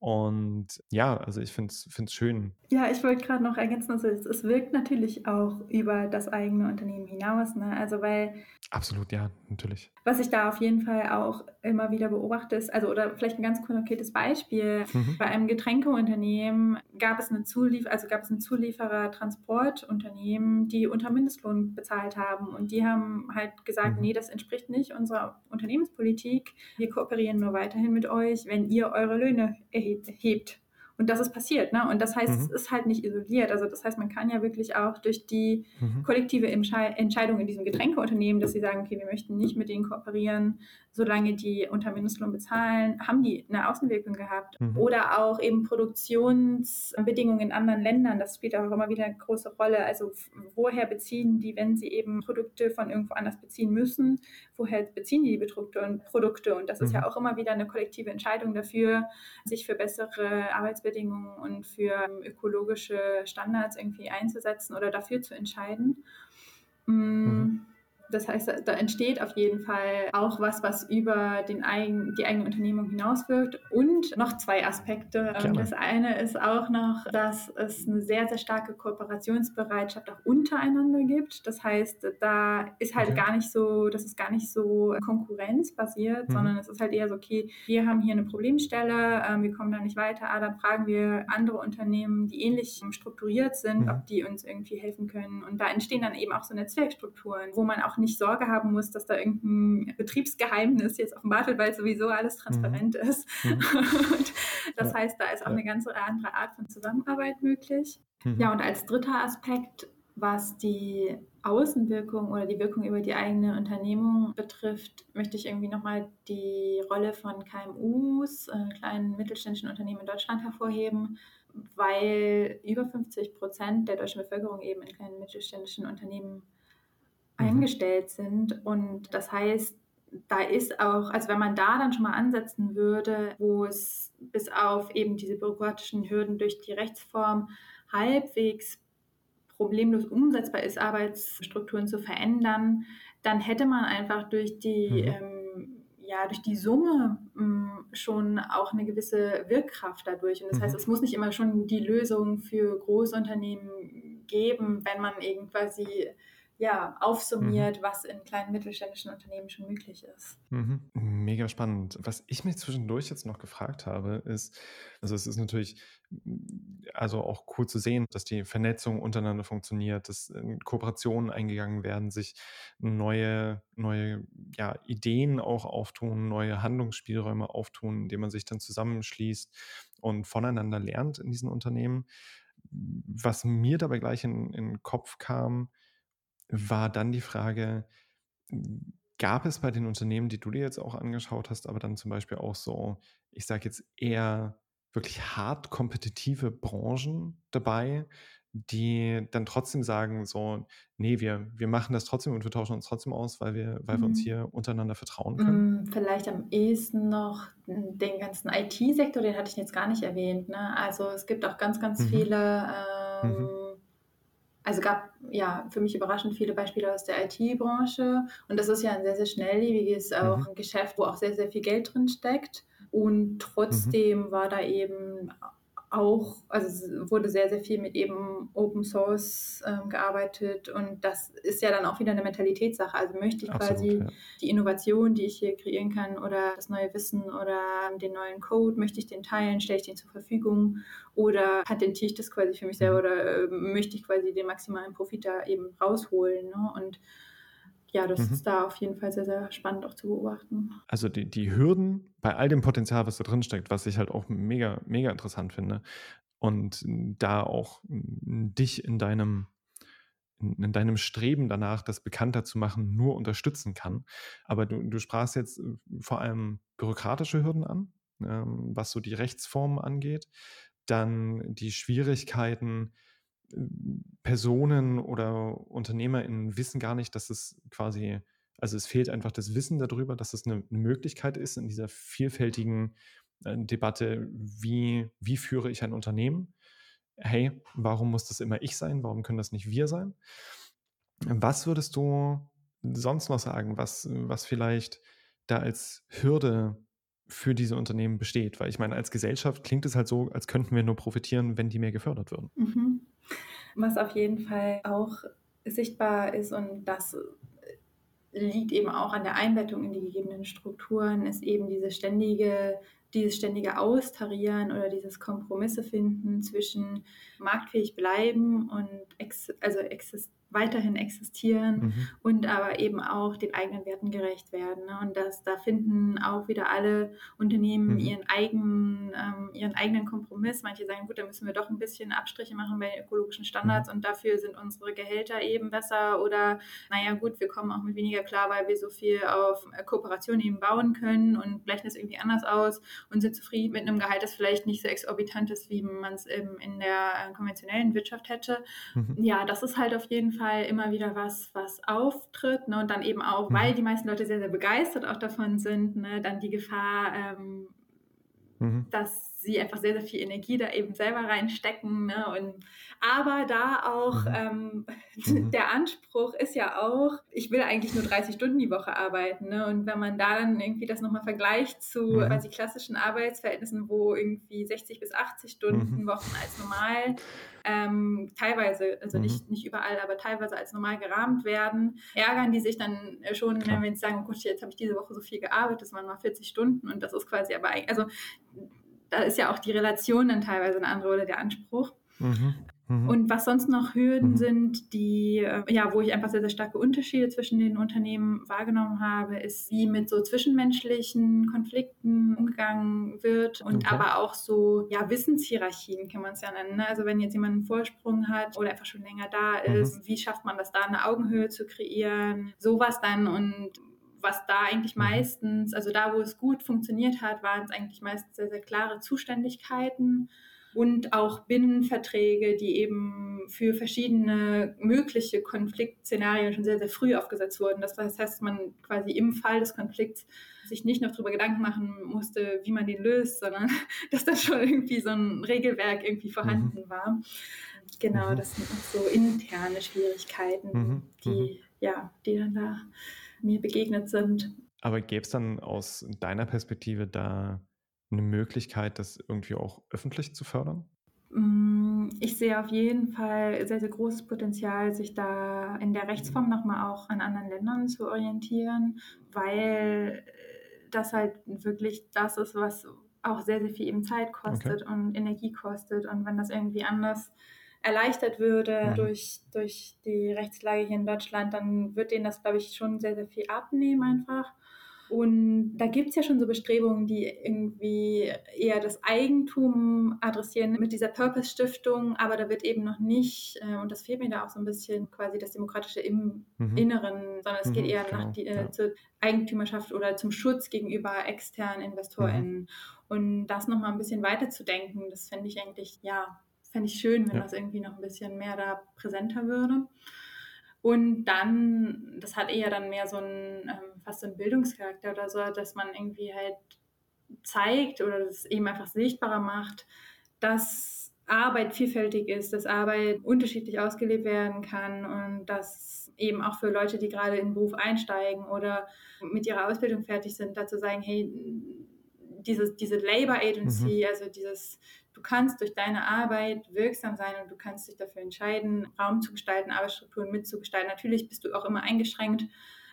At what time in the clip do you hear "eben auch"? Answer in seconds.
96.14-96.42, 224.60-226.36, 308.72-309.12, 322.80-323.36, 353.02-353.50, 516.16-516.58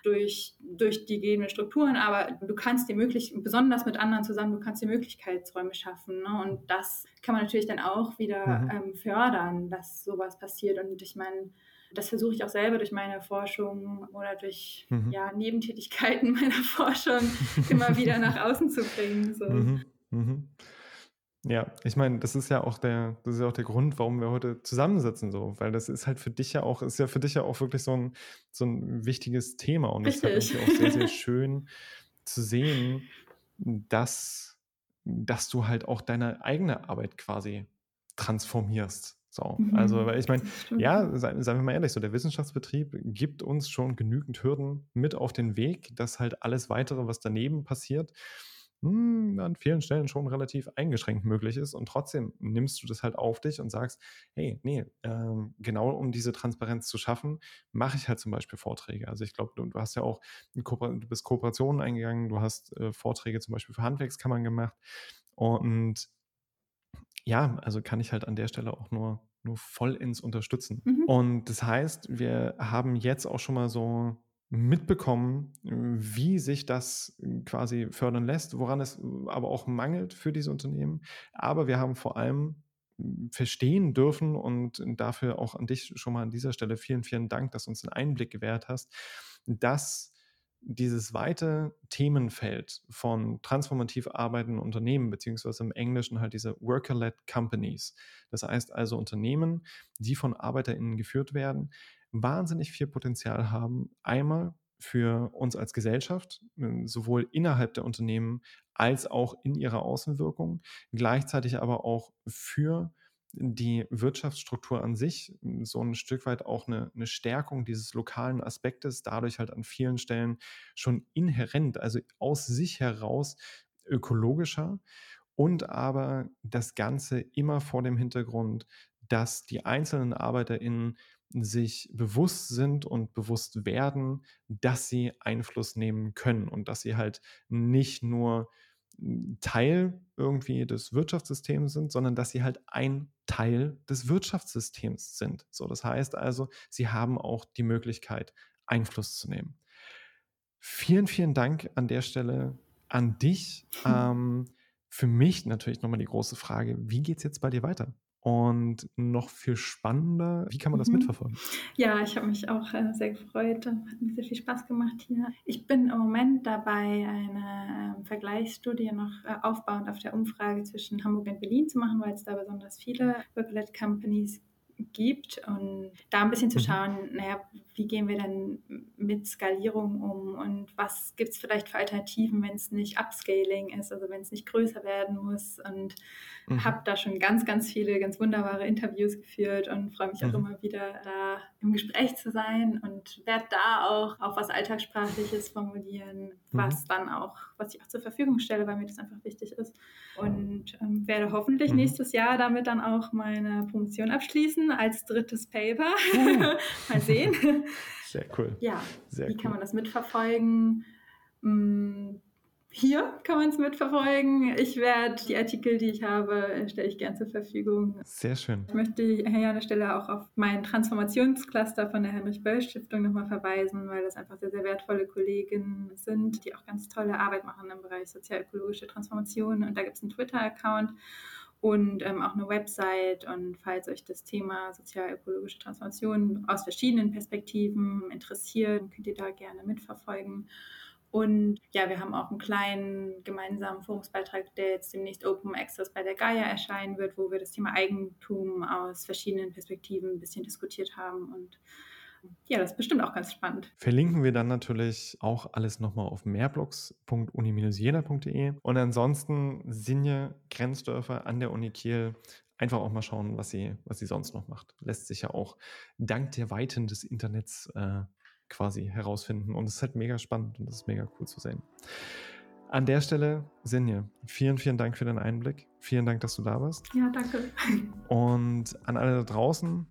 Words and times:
durch, 0.04 0.54
durch 0.60 1.06
die 1.06 1.16
gegebenen 1.16 1.50
Strukturen, 1.50 1.96
aber 1.96 2.38
du 2.46 2.54
kannst 2.54 2.90
dir 2.90 2.96
möglich, 2.96 3.34
besonders 3.38 3.86
mit 3.86 3.98
anderen 3.98 4.26
zusammen, 4.26 4.52
du 4.52 4.60
kannst 4.60 4.82
dir 4.82 4.88
Möglichkeitsräume 4.88 5.74
schaffen. 5.74 6.22
Ne? 6.22 6.42
Und 6.44 6.70
das 6.70 7.06
kann 7.22 7.34
man 7.34 7.44
natürlich 7.44 7.66
dann 7.66 7.80
auch 7.80 8.20
wieder 8.20 8.46
mhm. 8.46 8.72
ähm, 8.72 8.96
fördern, 8.96 9.70
dass 9.70 10.04
sowas 10.04 10.38
passiert. 10.38 10.84
Und 10.84 11.02
ich 11.02 11.16
meine, 11.16 11.50
das 11.94 12.10
versuche 12.10 12.34
ich 12.34 12.44
auch 12.44 12.50
selber 12.50 12.78
durch 12.78 12.92
meine 12.92 13.22
Forschung 13.22 14.06
oder 14.12 14.36
durch 14.36 14.86
mhm. 14.90 15.12
ja, 15.12 15.32
Nebentätigkeiten 15.32 16.34
meiner 16.34 16.52
Forschung 16.52 17.22
immer 17.70 17.96
wieder 17.96 18.20
nach 18.20 18.38
außen 18.42 18.70
zu 18.70 18.84
bringen. 18.84 19.34
So. 19.34 19.50
Mhm. 20.12 20.50
Ja, 21.50 21.72
ich 21.84 21.96
meine, 21.96 22.20
das 22.20 22.36
ist 22.36 22.50
ja 22.50 22.64
auch 22.64 22.78
der, 22.78 23.16
das 23.24 23.36
ist 23.36 23.42
ja 23.42 23.48
auch 23.48 23.54
der 23.54 23.64
Grund, 23.64 23.98
warum 24.00 24.20
wir 24.20 24.30
heute 24.30 24.62
zusammensitzen, 24.64 25.32
so, 25.32 25.56
weil 25.58 25.72
das 25.72 25.90
ist 25.90 26.08
halt 26.08 26.20
für 26.20 26.30
dich 26.30 26.54
ja 26.54 26.64
auch, 26.64 26.82
ist 26.82 27.00
ja 27.00 27.08
für 27.08 27.20
dich 27.20 27.36
ja 27.36 27.44
auch 27.44 27.60
wirklich 27.62 27.84
so 27.84 27.96
ein, 27.96 28.14
so 28.52 28.66
ein 28.66 29.06
wichtiges 29.06 29.56
Thema 29.56 29.90
und 29.90 30.06
es 30.06 30.18
ist 30.18 30.24
halt 30.24 30.38
auch 30.38 30.76
sehr, 30.78 30.92
sehr 30.92 31.08
schön 31.08 31.68
zu 32.26 32.42
sehen, 32.42 33.04
dass, 33.58 34.58
dass 35.06 35.48
du 35.50 35.68
halt 35.68 35.88
auch 35.88 36.02
deine 36.02 36.44
eigene 36.44 36.90
Arbeit 36.90 37.18
quasi 37.18 37.66
transformierst. 38.16 39.18
So, 39.30 39.56
mhm. 39.60 39.76
also, 39.76 40.06
weil 40.06 40.20
ich 40.20 40.28
meine, 40.28 40.44
ja, 40.78 41.16
seien, 41.16 41.44
seien 41.44 41.58
wir 41.58 41.64
mal 41.64 41.74
ehrlich, 41.74 41.92
so 41.92 42.00
der 42.00 42.12
Wissenschaftsbetrieb 42.12 42.98
gibt 43.04 43.44
uns 43.44 43.70
schon 43.70 43.96
genügend 43.96 44.44
Hürden 44.44 44.90
mit 44.94 45.16
auf 45.16 45.32
den 45.32 45.56
Weg, 45.56 45.96
dass 45.96 46.20
halt 46.20 46.42
alles 46.44 46.70
weitere, 46.70 47.06
was 47.08 47.20
daneben 47.20 47.64
passiert, 47.64 48.12
hm, 48.82 49.40
an 49.40 49.56
vielen 49.56 49.82
Stellen 49.82 50.08
schon 50.08 50.28
relativ 50.28 50.70
eingeschränkt 50.76 51.26
möglich 51.26 51.58
ist. 51.58 51.74
Und 51.74 51.88
trotzdem 51.88 52.34
nimmst 52.40 52.82
du 52.84 52.88
das 52.88 53.02
halt 53.04 53.16
auf 53.16 53.40
dich 53.40 53.60
und 53.60 53.70
sagst, 53.70 54.02
hey, 54.34 54.60
nee, 54.64 54.86
ähm, 55.04 55.56
genau 55.60 55.90
um 55.90 56.12
diese 56.12 56.32
Transparenz 56.32 56.88
zu 56.88 56.98
schaffen, 56.98 57.40
mache 57.72 57.98
ich 57.98 58.08
halt 58.08 58.20
zum 58.20 58.32
Beispiel 58.32 58.60
Vorträge. 58.60 59.08
Also 59.08 59.24
ich 59.24 59.34
glaube, 59.34 59.52
du, 59.56 59.66
du, 59.66 59.80
hast 59.80 59.96
ja 59.96 60.04
auch, 60.04 60.20
du 60.54 61.08
bist 61.08 61.24
Kooperationen 61.24 61.82
eingegangen, 61.82 62.30
du 62.30 62.40
hast 62.40 62.76
äh, 62.78 62.94
Vorträge 62.94 63.40
zum 63.40 63.54
Beispiel 63.54 63.74
für 63.74 63.84
Handwerkskammern 63.84 64.44
gemacht. 64.44 64.76
Und 65.36 66.10
ja, 67.26 67.58
also 67.62 67.82
kann 67.82 68.00
ich 68.00 68.12
halt 68.12 68.28
an 68.28 68.36
der 68.36 68.48
Stelle 68.48 68.74
auch 68.74 68.92
nur, 68.92 69.22
nur 69.44 69.58
vollends 69.58 70.22
unterstützen. 70.22 70.82
Mhm. 70.86 71.04
Und 71.06 71.46
das 71.46 71.64
heißt, 71.64 72.08
wir 72.18 72.56
haben 72.60 72.96
jetzt 72.96 73.26
auch 73.26 73.40
schon 73.40 73.56
mal 73.56 73.70
so 73.70 74.18
mitbekommen, 74.50 75.54
wie 75.64 76.40
sich 76.40 76.66
das 76.66 77.18
quasi 77.46 77.88
fördern 77.92 78.26
lässt, 78.26 78.58
woran 78.58 78.80
es 78.80 79.00
aber 79.28 79.50
auch 79.50 79.68
mangelt 79.68 80.14
für 80.14 80.32
diese 80.32 80.52
Unternehmen. 80.52 81.02
Aber 81.34 81.68
wir 81.68 81.80
haben 81.80 81.96
vor 81.96 82.18
allem 82.18 82.64
verstehen 83.32 83.94
dürfen 83.94 84.36
und 84.36 84.82
dafür 84.86 85.40
auch 85.40 85.56
an 85.56 85.68
dich 85.68 85.92
schon 85.96 86.14
mal 86.14 86.24
an 86.24 86.32
dieser 86.32 86.54
Stelle 86.54 86.78
vielen, 86.78 87.04
vielen 87.04 87.30
Dank, 87.30 87.52
dass 87.52 87.66
du 87.66 87.72
uns 87.72 87.84
einen 87.84 87.94
Einblick 87.94 88.32
gewährt 88.32 88.70
hast, 88.70 88.92
dass 89.46 90.14
dieses 90.62 91.14
weite 91.14 91.76
Themenfeld 91.90 92.82
von 92.90 93.40
transformativ 93.44 94.08
arbeitenden 94.08 94.60
Unternehmen, 94.60 95.12
beziehungsweise 95.12 95.64
im 95.64 95.72
Englischen 95.72 96.20
halt 96.20 96.34
diese 96.34 96.56
Worker-led 96.60 97.28
Companies, 97.32 97.96
das 98.32 98.44
heißt 98.44 98.74
also 98.74 98.98
Unternehmen, 98.98 99.66
die 100.00 100.16
von 100.16 100.34
ArbeiterInnen 100.34 100.98
geführt 100.98 101.34
werden, 101.34 101.72
wahnsinnig 102.12 102.72
viel 102.72 102.88
Potenzial 102.88 103.52
haben. 103.52 103.96
Einmal 104.04 104.54
für 104.80 105.34
uns 105.34 105.56
als 105.56 105.74
Gesellschaft, 105.74 106.42
ähm, 106.58 106.88
sowohl 106.88 107.28
innerhalb 107.32 107.74
der 107.74 107.86
Unternehmen 107.86 108.42
als 108.74 109.08
auch 109.08 109.36
in 109.44 109.56
ihrer 109.56 109.82
Außenwirkung, 109.82 110.62
gleichzeitig 110.94 111.60
aber 111.60 111.84
auch 111.84 112.12
für 112.28 112.94
die 113.34 113.86
Wirtschaftsstruktur 113.90 114.84
an 114.84 114.96
sich, 114.96 115.36
hm, 115.42 115.66
so 115.66 115.84
ein 115.84 115.96
Stück 115.96 116.26
weit 116.26 116.46
auch 116.46 116.68
eine, 116.68 116.92
eine, 116.96 117.08
Stärkung 117.08 117.66
dieses 117.66 117.94
lokalen 117.94 118.42
Aspektes, 118.42 119.04
dadurch 119.04 119.40
halt 119.40 119.52
an 119.52 119.64
vielen 119.64 119.98
Stellen 119.98 120.38
schon 120.76 121.06
inhärent, 121.14 121.80
also 121.80 122.00
aus 122.20 122.46
sich 122.46 122.80
heraus 122.80 123.36
ökologischer 123.86 124.80
und 125.36 125.70
aber 125.70 126.30
das 126.44 126.76
Ganze 126.76 127.20
immer 127.20 127.62
vor 127.62 127.84
dem 127.84 127.98
Hintergrund, 127.98 128.66
dass 129.08 129.46
die 129.46 129.66
einzelnen 129.66 130.14
ArbeiterInnen 130.14 130.98
sich 131.30 131.90
bewusst 131.94 132.50
sind 132.50 132.86
und 132.86 133.14
bewusst 133.14 133.66
werden, 133.66 134.24
dass 134.48 134.90
sie 134.90 135.12
Einfluss 135.20 135.76
nehmen 135.76 136.14
können 136.14 136.48
und 136.48 136.68
dass 136.68 136.82
sie 136.82 136.96
halt 136.96 137.22
nicht 137.50 138.04
nur 138.04 138.50
hm, 138.98 139.38
Teil 139.42 140.00
irgendwie 140.16 140.66
des 140.66 140.94
Wirtschaftssystems 140.94 141.74
sind, 141.74 141.92
sondern 141.92 142.16
dass 142.16 142.32
sie 142.32 142.44
halt 142.44 142.62
ein 142.68 143.12
Teil 143.26 143.78
des 143.90 144.08
Wirtschaftssystems 144.08 145.18
sind. 145.18 145.46
So, 145.52 145.68
das 145.68 145.84
heißt 145.84 146.16
also, 146.16 146.50
sie 146.70 146.88
haben 146.88 147.18
auch 147.18 147.46
die 147.46 147.64
Möglichkeit, 147.64 148.34
Einfluss 148.66 149.18
zu 149.18 149.30
nehmen. 149.30 149.60
Vielen, 150.60 151.08
vielen 151.08 151.34
Dank 151.34 151.70
an 151.76 151.88
der 151.88 152.02
Stelle 152.02 152.58
an 152.88 153.18
dich. 153.20 153.68
Ähm, 153.86 154.46
für 154.90 155.08
mich 155.08 155.46
natürlich 155.46 155.82
nochmal 155.82 156.00
die 156.00 156.06
große 156.06 156.36
Frage, 156.36 156.76
wie 156.80 157.04
geht 157.04 157.18
es 157.18 157.24
jetzt 157.24 157.42
bei 157.42 157.50
dir 157.50 157.62
weiter? 157.62 157.94
Und 158.28 158.90
noch 158.98 159.30
viel 159.30 159.56
spannender, 159.56 160.48
wie 160.50 160.58
kann 160.58 160.74
man 160.74 160.80
das 160.80 160.90
mhm. 160.90 160.98
mitverfolgen? 160.98 161.38
Ja, 161.78 162.02
ich 162.02 162.18
habe 162.18 162.28
mich 162.28 162.50
auch 162.50 162.74
äh, 162.74 162.92
sehr 162.92 163.12
gefreut. 163.12 163.66
Hat 163.66 164.02
mir 164.02 164.16
sehr 164.16 164.26
viel 164.26 164.36
Spaß 164.36 164.68
gemacht 164.68 165.02
hier. 165.08 165.28
Ich 165.46 165.66
bin 165.66 165.90
im 165.90 165.98
Moment 165.98 166.46
dabei, 166.46 167.08
eine 167.08 167.96
äh, 168.02 168.04
Vergleichsstudie 168.04 168.92
noch 168.92 169.24
äh, 169.24 169.36
aufbauend 169.44 169.90
auf 169.90 170.00
der 170.00 170.14
Umfrage 170.14 170.62
zwischen 170.64 171.06
Hamburg 171.06 171.28
und 171.28 171.40
Berlin 171.40 171.70
zu 171.70 171.80
machen, 171.80 172.02
weil 172.02 172.16
es 172.16 172.26
da 172.26 172.36
besonders 172.36 172.78
viele 172.78 173.16
Work-Led 173.36 173.74
Companies 173.74 174.42
gibt 174.94 175.42
und 175.48 175.92
da 176.10 176.22
ein 176.22 176.30
bisschen 176.30 176.52
zu 176.52 176.60
mhm. 176.60 176.64
schauen, 176.64 177.10
naja, 177.14 177.42
wie 177.76 177.88
gehen 177.88 178.08
wir 178.08 178.18
denn 178.18 178.60
mit 178.98 179.28
Skalierung 179.28 180.02
um 180.02 180.36
und 180.36 180.76
was 180.78 181.16
gibt 181.16 181.32
es 181.32 181.38
vielleicht 181.38 181.70
für 181.70 181.78
Alternativen, 181.78 182.42
wenn 182.42 182.56
es 182.56 182.72
nicht 182.72 183.00
Upscaling 183.00 183.70
ist, 183.80 183.92
also 183.92 184.10
wenn 184.10 184.22
es 184.22 184.32
nicht 184.32 184.48
größer 184.48 184.84
werden 184.84 185.18
muss 185.18 185.60
und 185.60 185.96
mhm. 186.48 186.64
habe 186.64 186.82
da 186.86 186.96
schon 186.96 187.20
ganz, 187.20 187.46
ganz 187.46 187.72
viele 187.72 188.00
ganz 188.00 188.20
wunderbare 188.20 188.66
Interviews 188.66 189.18
geführt 189.18 189.68
und 189.68 189.96
freue 189.96 190.10
mich 190.10 190.22
mhm. 190.22 190.30
auch 190.30 190.34
immer 190.34 190.62
wieder 190.62 190.94
da 191.04 191.38
im 191.62 191.74
Gespräch 191.74 192.16
zu 192.16 192.32
sein 192.32 192.80
und 192.84 193.22
werde 193.26 193.46
da 193.50 193.88
auch, 193.88 194.20
auch 194.20 194.38
was 194.38 194.50
Alltagssprachliches 194.50 195.50
formulieren, 195.50 196.26
mhm. 196.26 196.32
was 196.52 196.86
dann 196.86 197.10
auch, 197.10 197.36
was 197.58 197.76
ich 197.76 197.82
auch 197.82 197.88
zur 197.88 198.02
Verfügung 198.02 198.40
stelle, 198.40 198.66
weil 198.66 198.78
mir 198.78 198.88
das 198.88 199.00
einfach 199.00 199.24
wichtig 199.24 199.54
ist 199.54 199.76
und 200.18 200.78
ähm, 200.82 201.08
werde 201.08 201.32
hoffentlich 201.32 201.72
mhm. 201.72 201.78
nächstes 201.78 202.12
Jahr 202.12 202.38
damit 202.38 202.68
dann 202.68 202.82
auch 202.82 203.14
meine 203.14 203.68
Promotion 203.70 204.10
abschließen 204.12 204.67
als 204.72 205.06
drittes 205.06 205.48
Paper. 205.48 205.94
Uh. 206.14 206.58
Mal 206.90 207.02
sehen. 207.02 207.66
Sehr 208.06 208.26
cool. 208.38 208.56
Ja, 208.60 208.82
Sehr 209.10 209.28
wie 209.28 209.34
cool. 209.34 209.42
kann 209.42 209.52
man 209.52 209.60
das 209.60 209.74
mitverfolgen? 209.74 210.86
Hm, 211.42 212.22
hier 212.70 213.20
kann 213.24 213.38
man 213.38 213.50
es 213.50 213.58
mitverfolgen. 213.58 214.56
Ich 214.58 214.78
werde 214.78 215.16
die 215.28 215.36
Artikel, 215.36 215.78
die 215.78 215.90
ich 215.90 216.04
habe, 216.04 216.68
stelle 216.70 216.88
ich 216.88 216.98
gern 216.98 217.16
zur 217.16 217.28
Verfügung. 217.28 218.00
Sehr 218.04 218.36
schön. 218.36 218.66
Ich 218.68 218.74
möchte 218.74 219.04
hier 219.04 219.26
an 219.50 219.56
der 219.56 219.62
Stelle 219.62 219.96
auch 219.96 220.10
auf 220.10 220.28
meinen 220.36 220.64
Transformationscluster 220.64 221.90
von 221.90 222.04
der 222.04 222.14
Heinrich-Böll-Stiftung 222.14 223.02
nochmal 223.02 223.26
verweisen, 223.26 223.88
weil 223.88 224.04
das 224.04 224.16
einfach 224.16 224.38
sehr, 224.38 224.52
sehr 224.52 224.64
wertvolle 224.64 225.08
Kolleginnen 225.08 225.92
sind, 225.96 226.46
die 226.46 226.54
auch 226.54 226.66
ganz 226.66 226.88
tolle 226.88 227.20
Arbeit 227.20 227.46
machen 227.46 227.72
im 227.72 227.82
Bereich 227.82 228.10
sozial-ökologische 228.10 228.86
Transformation. 228.86 229.64
Und 229.64 229.76
da 229.76 229.82
gibt 229.82 229.96
es 229.96 230.04
einen 230.04 230.12
Twitter-Account 230.12 230.92
und 231.62 232.04
ähm, 232.04 232.22
auch 232.22 232.34
eine 232.34 232.48
Website. 232.48 233.26
Und 233.26 233.58
falls 233.58 233.88
euch 233.88 234.04
das 234.04 234.24
Thema 234.24 234.74
sozial-ökologische 234.74 235.60
Transformation 235.60 236.46
aus 236.48 236.64
verschiedenen 236.64 237.12
Perspektiven 237.12 238.10
interessiert, 238.12 238.92
könnt 238.92 239.08
ihr 239.08 239.16
da 239.16 239.32
gerne 239.32 239.64
mitverfolgen. 239.64 240.48
Und 241.10 241.62
ja, 241.72 241.90
wir 241.90 242.00
haben 242.00 242.14
auch 242.14 242.30
einen 242.30 242.40
kleinen 242.40 243.24
gemeinsamen 243.24 243.82
Forumsbeitrag, 243.82 244.54
der 244.56 244.72
jetzt 244.72 244.94
demnächst 244.94 245.26
Open 245.26 245.56
Access 245.56 245.92
bei 245.92 246.04
der 246.04 246.16
Gaia 246.16 246.44
erscheinen 246.44 246.98
wird, 246.98 247.18
wo 247.18 247.32
wir 247.32 247.40
das 247.40 247.52
Thema 247.52 247.74
Eigentum 247.74 248.64
aus 248.64 249.06
verschiedenen 249.06 249.54
Perspektiven 249.54 250.12
ein 250.12 250.20
bisschen 250.20 250.44
diskutiert 250.44 250.98
haben 250.98 251.34
und 251.34 251.60
ja, 252.46 252.60
das 252.60 252.72
ist 252.72 252.78
bestimmt 252.78 253.02
auch 253.02 253.14
ganz 253.14 253.32
spannend. 253.32 253.72
Verlinken 253.78 254.24
wir 254.24 254.32
dann 254.32 254.48
natürlich 254.48 255.18
auch 255.20 255.54
alles 255.54 255.80
nochmal 255.80 256.08
auf 256.08 256.26
mehrblogs.uni-jena.de. 256.26 258.54
Und 258.62 258.78
ansonsten 258.78 259.64
Sinje 259.68 260.36
Grenzdörfer 260.50 261.28
an 261.28 261.40
der 261.40 261.52
Uni 261.52 261.70
Kiel 261.72 262.16
einfach 262.58 262.80
auch 262.80 262.92
mal 262.92 263.02
schauen, 263.02 263.38
was 263.38 263.50
sie, 263.50 263.76
was 263.86 264.00
sie 264.00 264.06
sonst 264.06 264.34
noch 264.34 264.48
macht. 264.48 264.76
Lässt 264.80 265.08
sich 265.08 265.22
ja 265.22 265.32
auch 265.32 265.58
dank 265.98 266.32
der 266.32 266.50
Weiten 266.50 266.88
des 266.88 267.04
Internets 267.04 267.70
äh, 267.76 268.02
quasi 268.50 268.86
herausfinden. 268.86 269.56
Und 269.56 269.66
es 269.66 269.76
ist 269.76 269.82
halt 269.82 269.96
mega 269.96 270.18
spannend 270.18 270.60
und 270.60 270.68
das 270.68 270.78
ist 270.78 270.88
mega 270.88 271.08
cool 271.20 271.28
zu 271.28 271.40
sehen. 271.40 271.62
An 272.70 272.86
der 272.86 273.00
Stelle, 273.00 273.50
Sinje, 273.64 274.10
vielen, 274.26 274.58
vielen 274.58 274.78
Dank 274.78 274.98
für 274.98 275.06
deinen 275.06 275.20
Einblick. 275.20 275.68
Vielen 275.80 276.06
Dank, 276.06 276.20
dass 276.20 276.36
du 276.36 276.44
da 276.44 276.60
warst. 276.60 276.94
Ja, 276.94 277.10
danke. 277.10 277.52
Und 278.10 278.78
an 278.86 278.98
alle 278.98 279.18
da 279.18 279.24
draußen, 279.24 279.88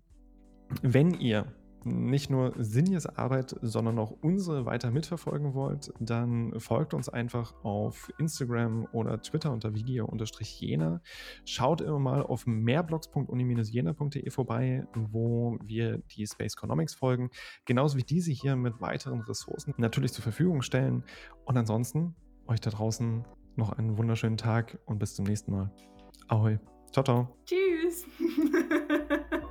wenn 0.83 1.15
ihr 1.15 1.51
nicht 1.83 2.29
nur 2.29 2.53
Sinjes 2.57 3.05
Arbeit, 3.05 3.55
sondern 3.61 3.99
auch 3.99 4.11
unsere 4.21 4.65
weiter 4.65 4.91
mitverfolgen 4.91 5.53
wollt, 5.53 5.93
dann 5.99 6.59
folgt 6.59 6.93
uns 6.93 7.09
einfach 7.09 7.53
auf 7.63 8.11
Instagram 8.17 8.87
oder 8.91 9.21
Twitter 9.21 9.51
unter 9.51 9.73
vigio-jena. 9.73 11.01
Schaut 11.45 11.81
immer 11.81 11.99
mal 11.99 12.23
auf 12.23 12.45
mehrblogs.uni-jena.de 12.45 14.29
vorbei, 14.29 14.85
wo 14.93 15.57
wir 15.63 15.99
die 16.15 16.25
Space 16.25 16.55
Economics 16.55 16.95
folgen, 16.95 17.29
genauso 17.65 17.97
wie 17.97 18.03
diese 18.03 18.31
hier 18.31 18.55
mit 18.55 18.81
weiteren 18.81 19.21
Ressourcen 19.21 19.73
natürlich 19.77 20.13
zur 20.13 20.23
Verfügung 20.23 20.61
stellen. 20.61 21.03
Und 21.45 21.57
ansonsten 21.57 22.15
euch 22.47 22.61
da 22.61 22.69
draußen 22.69 23.25
noch 23.55 23.71
einen 23.73 23.97
wunderschönen 23.97 24.37
Tag 24.37 24.77
und 24.85 24.99
bis 24.99 25.15
zum 25.15 25.25
nächsten 25.25 25.51
Mal. 25.51 25.71
Ahoi. 26.27 26.59
Ciao, 26.91 27.03
ciao. 27.03 27.37
Tschüss. 27.45 28.05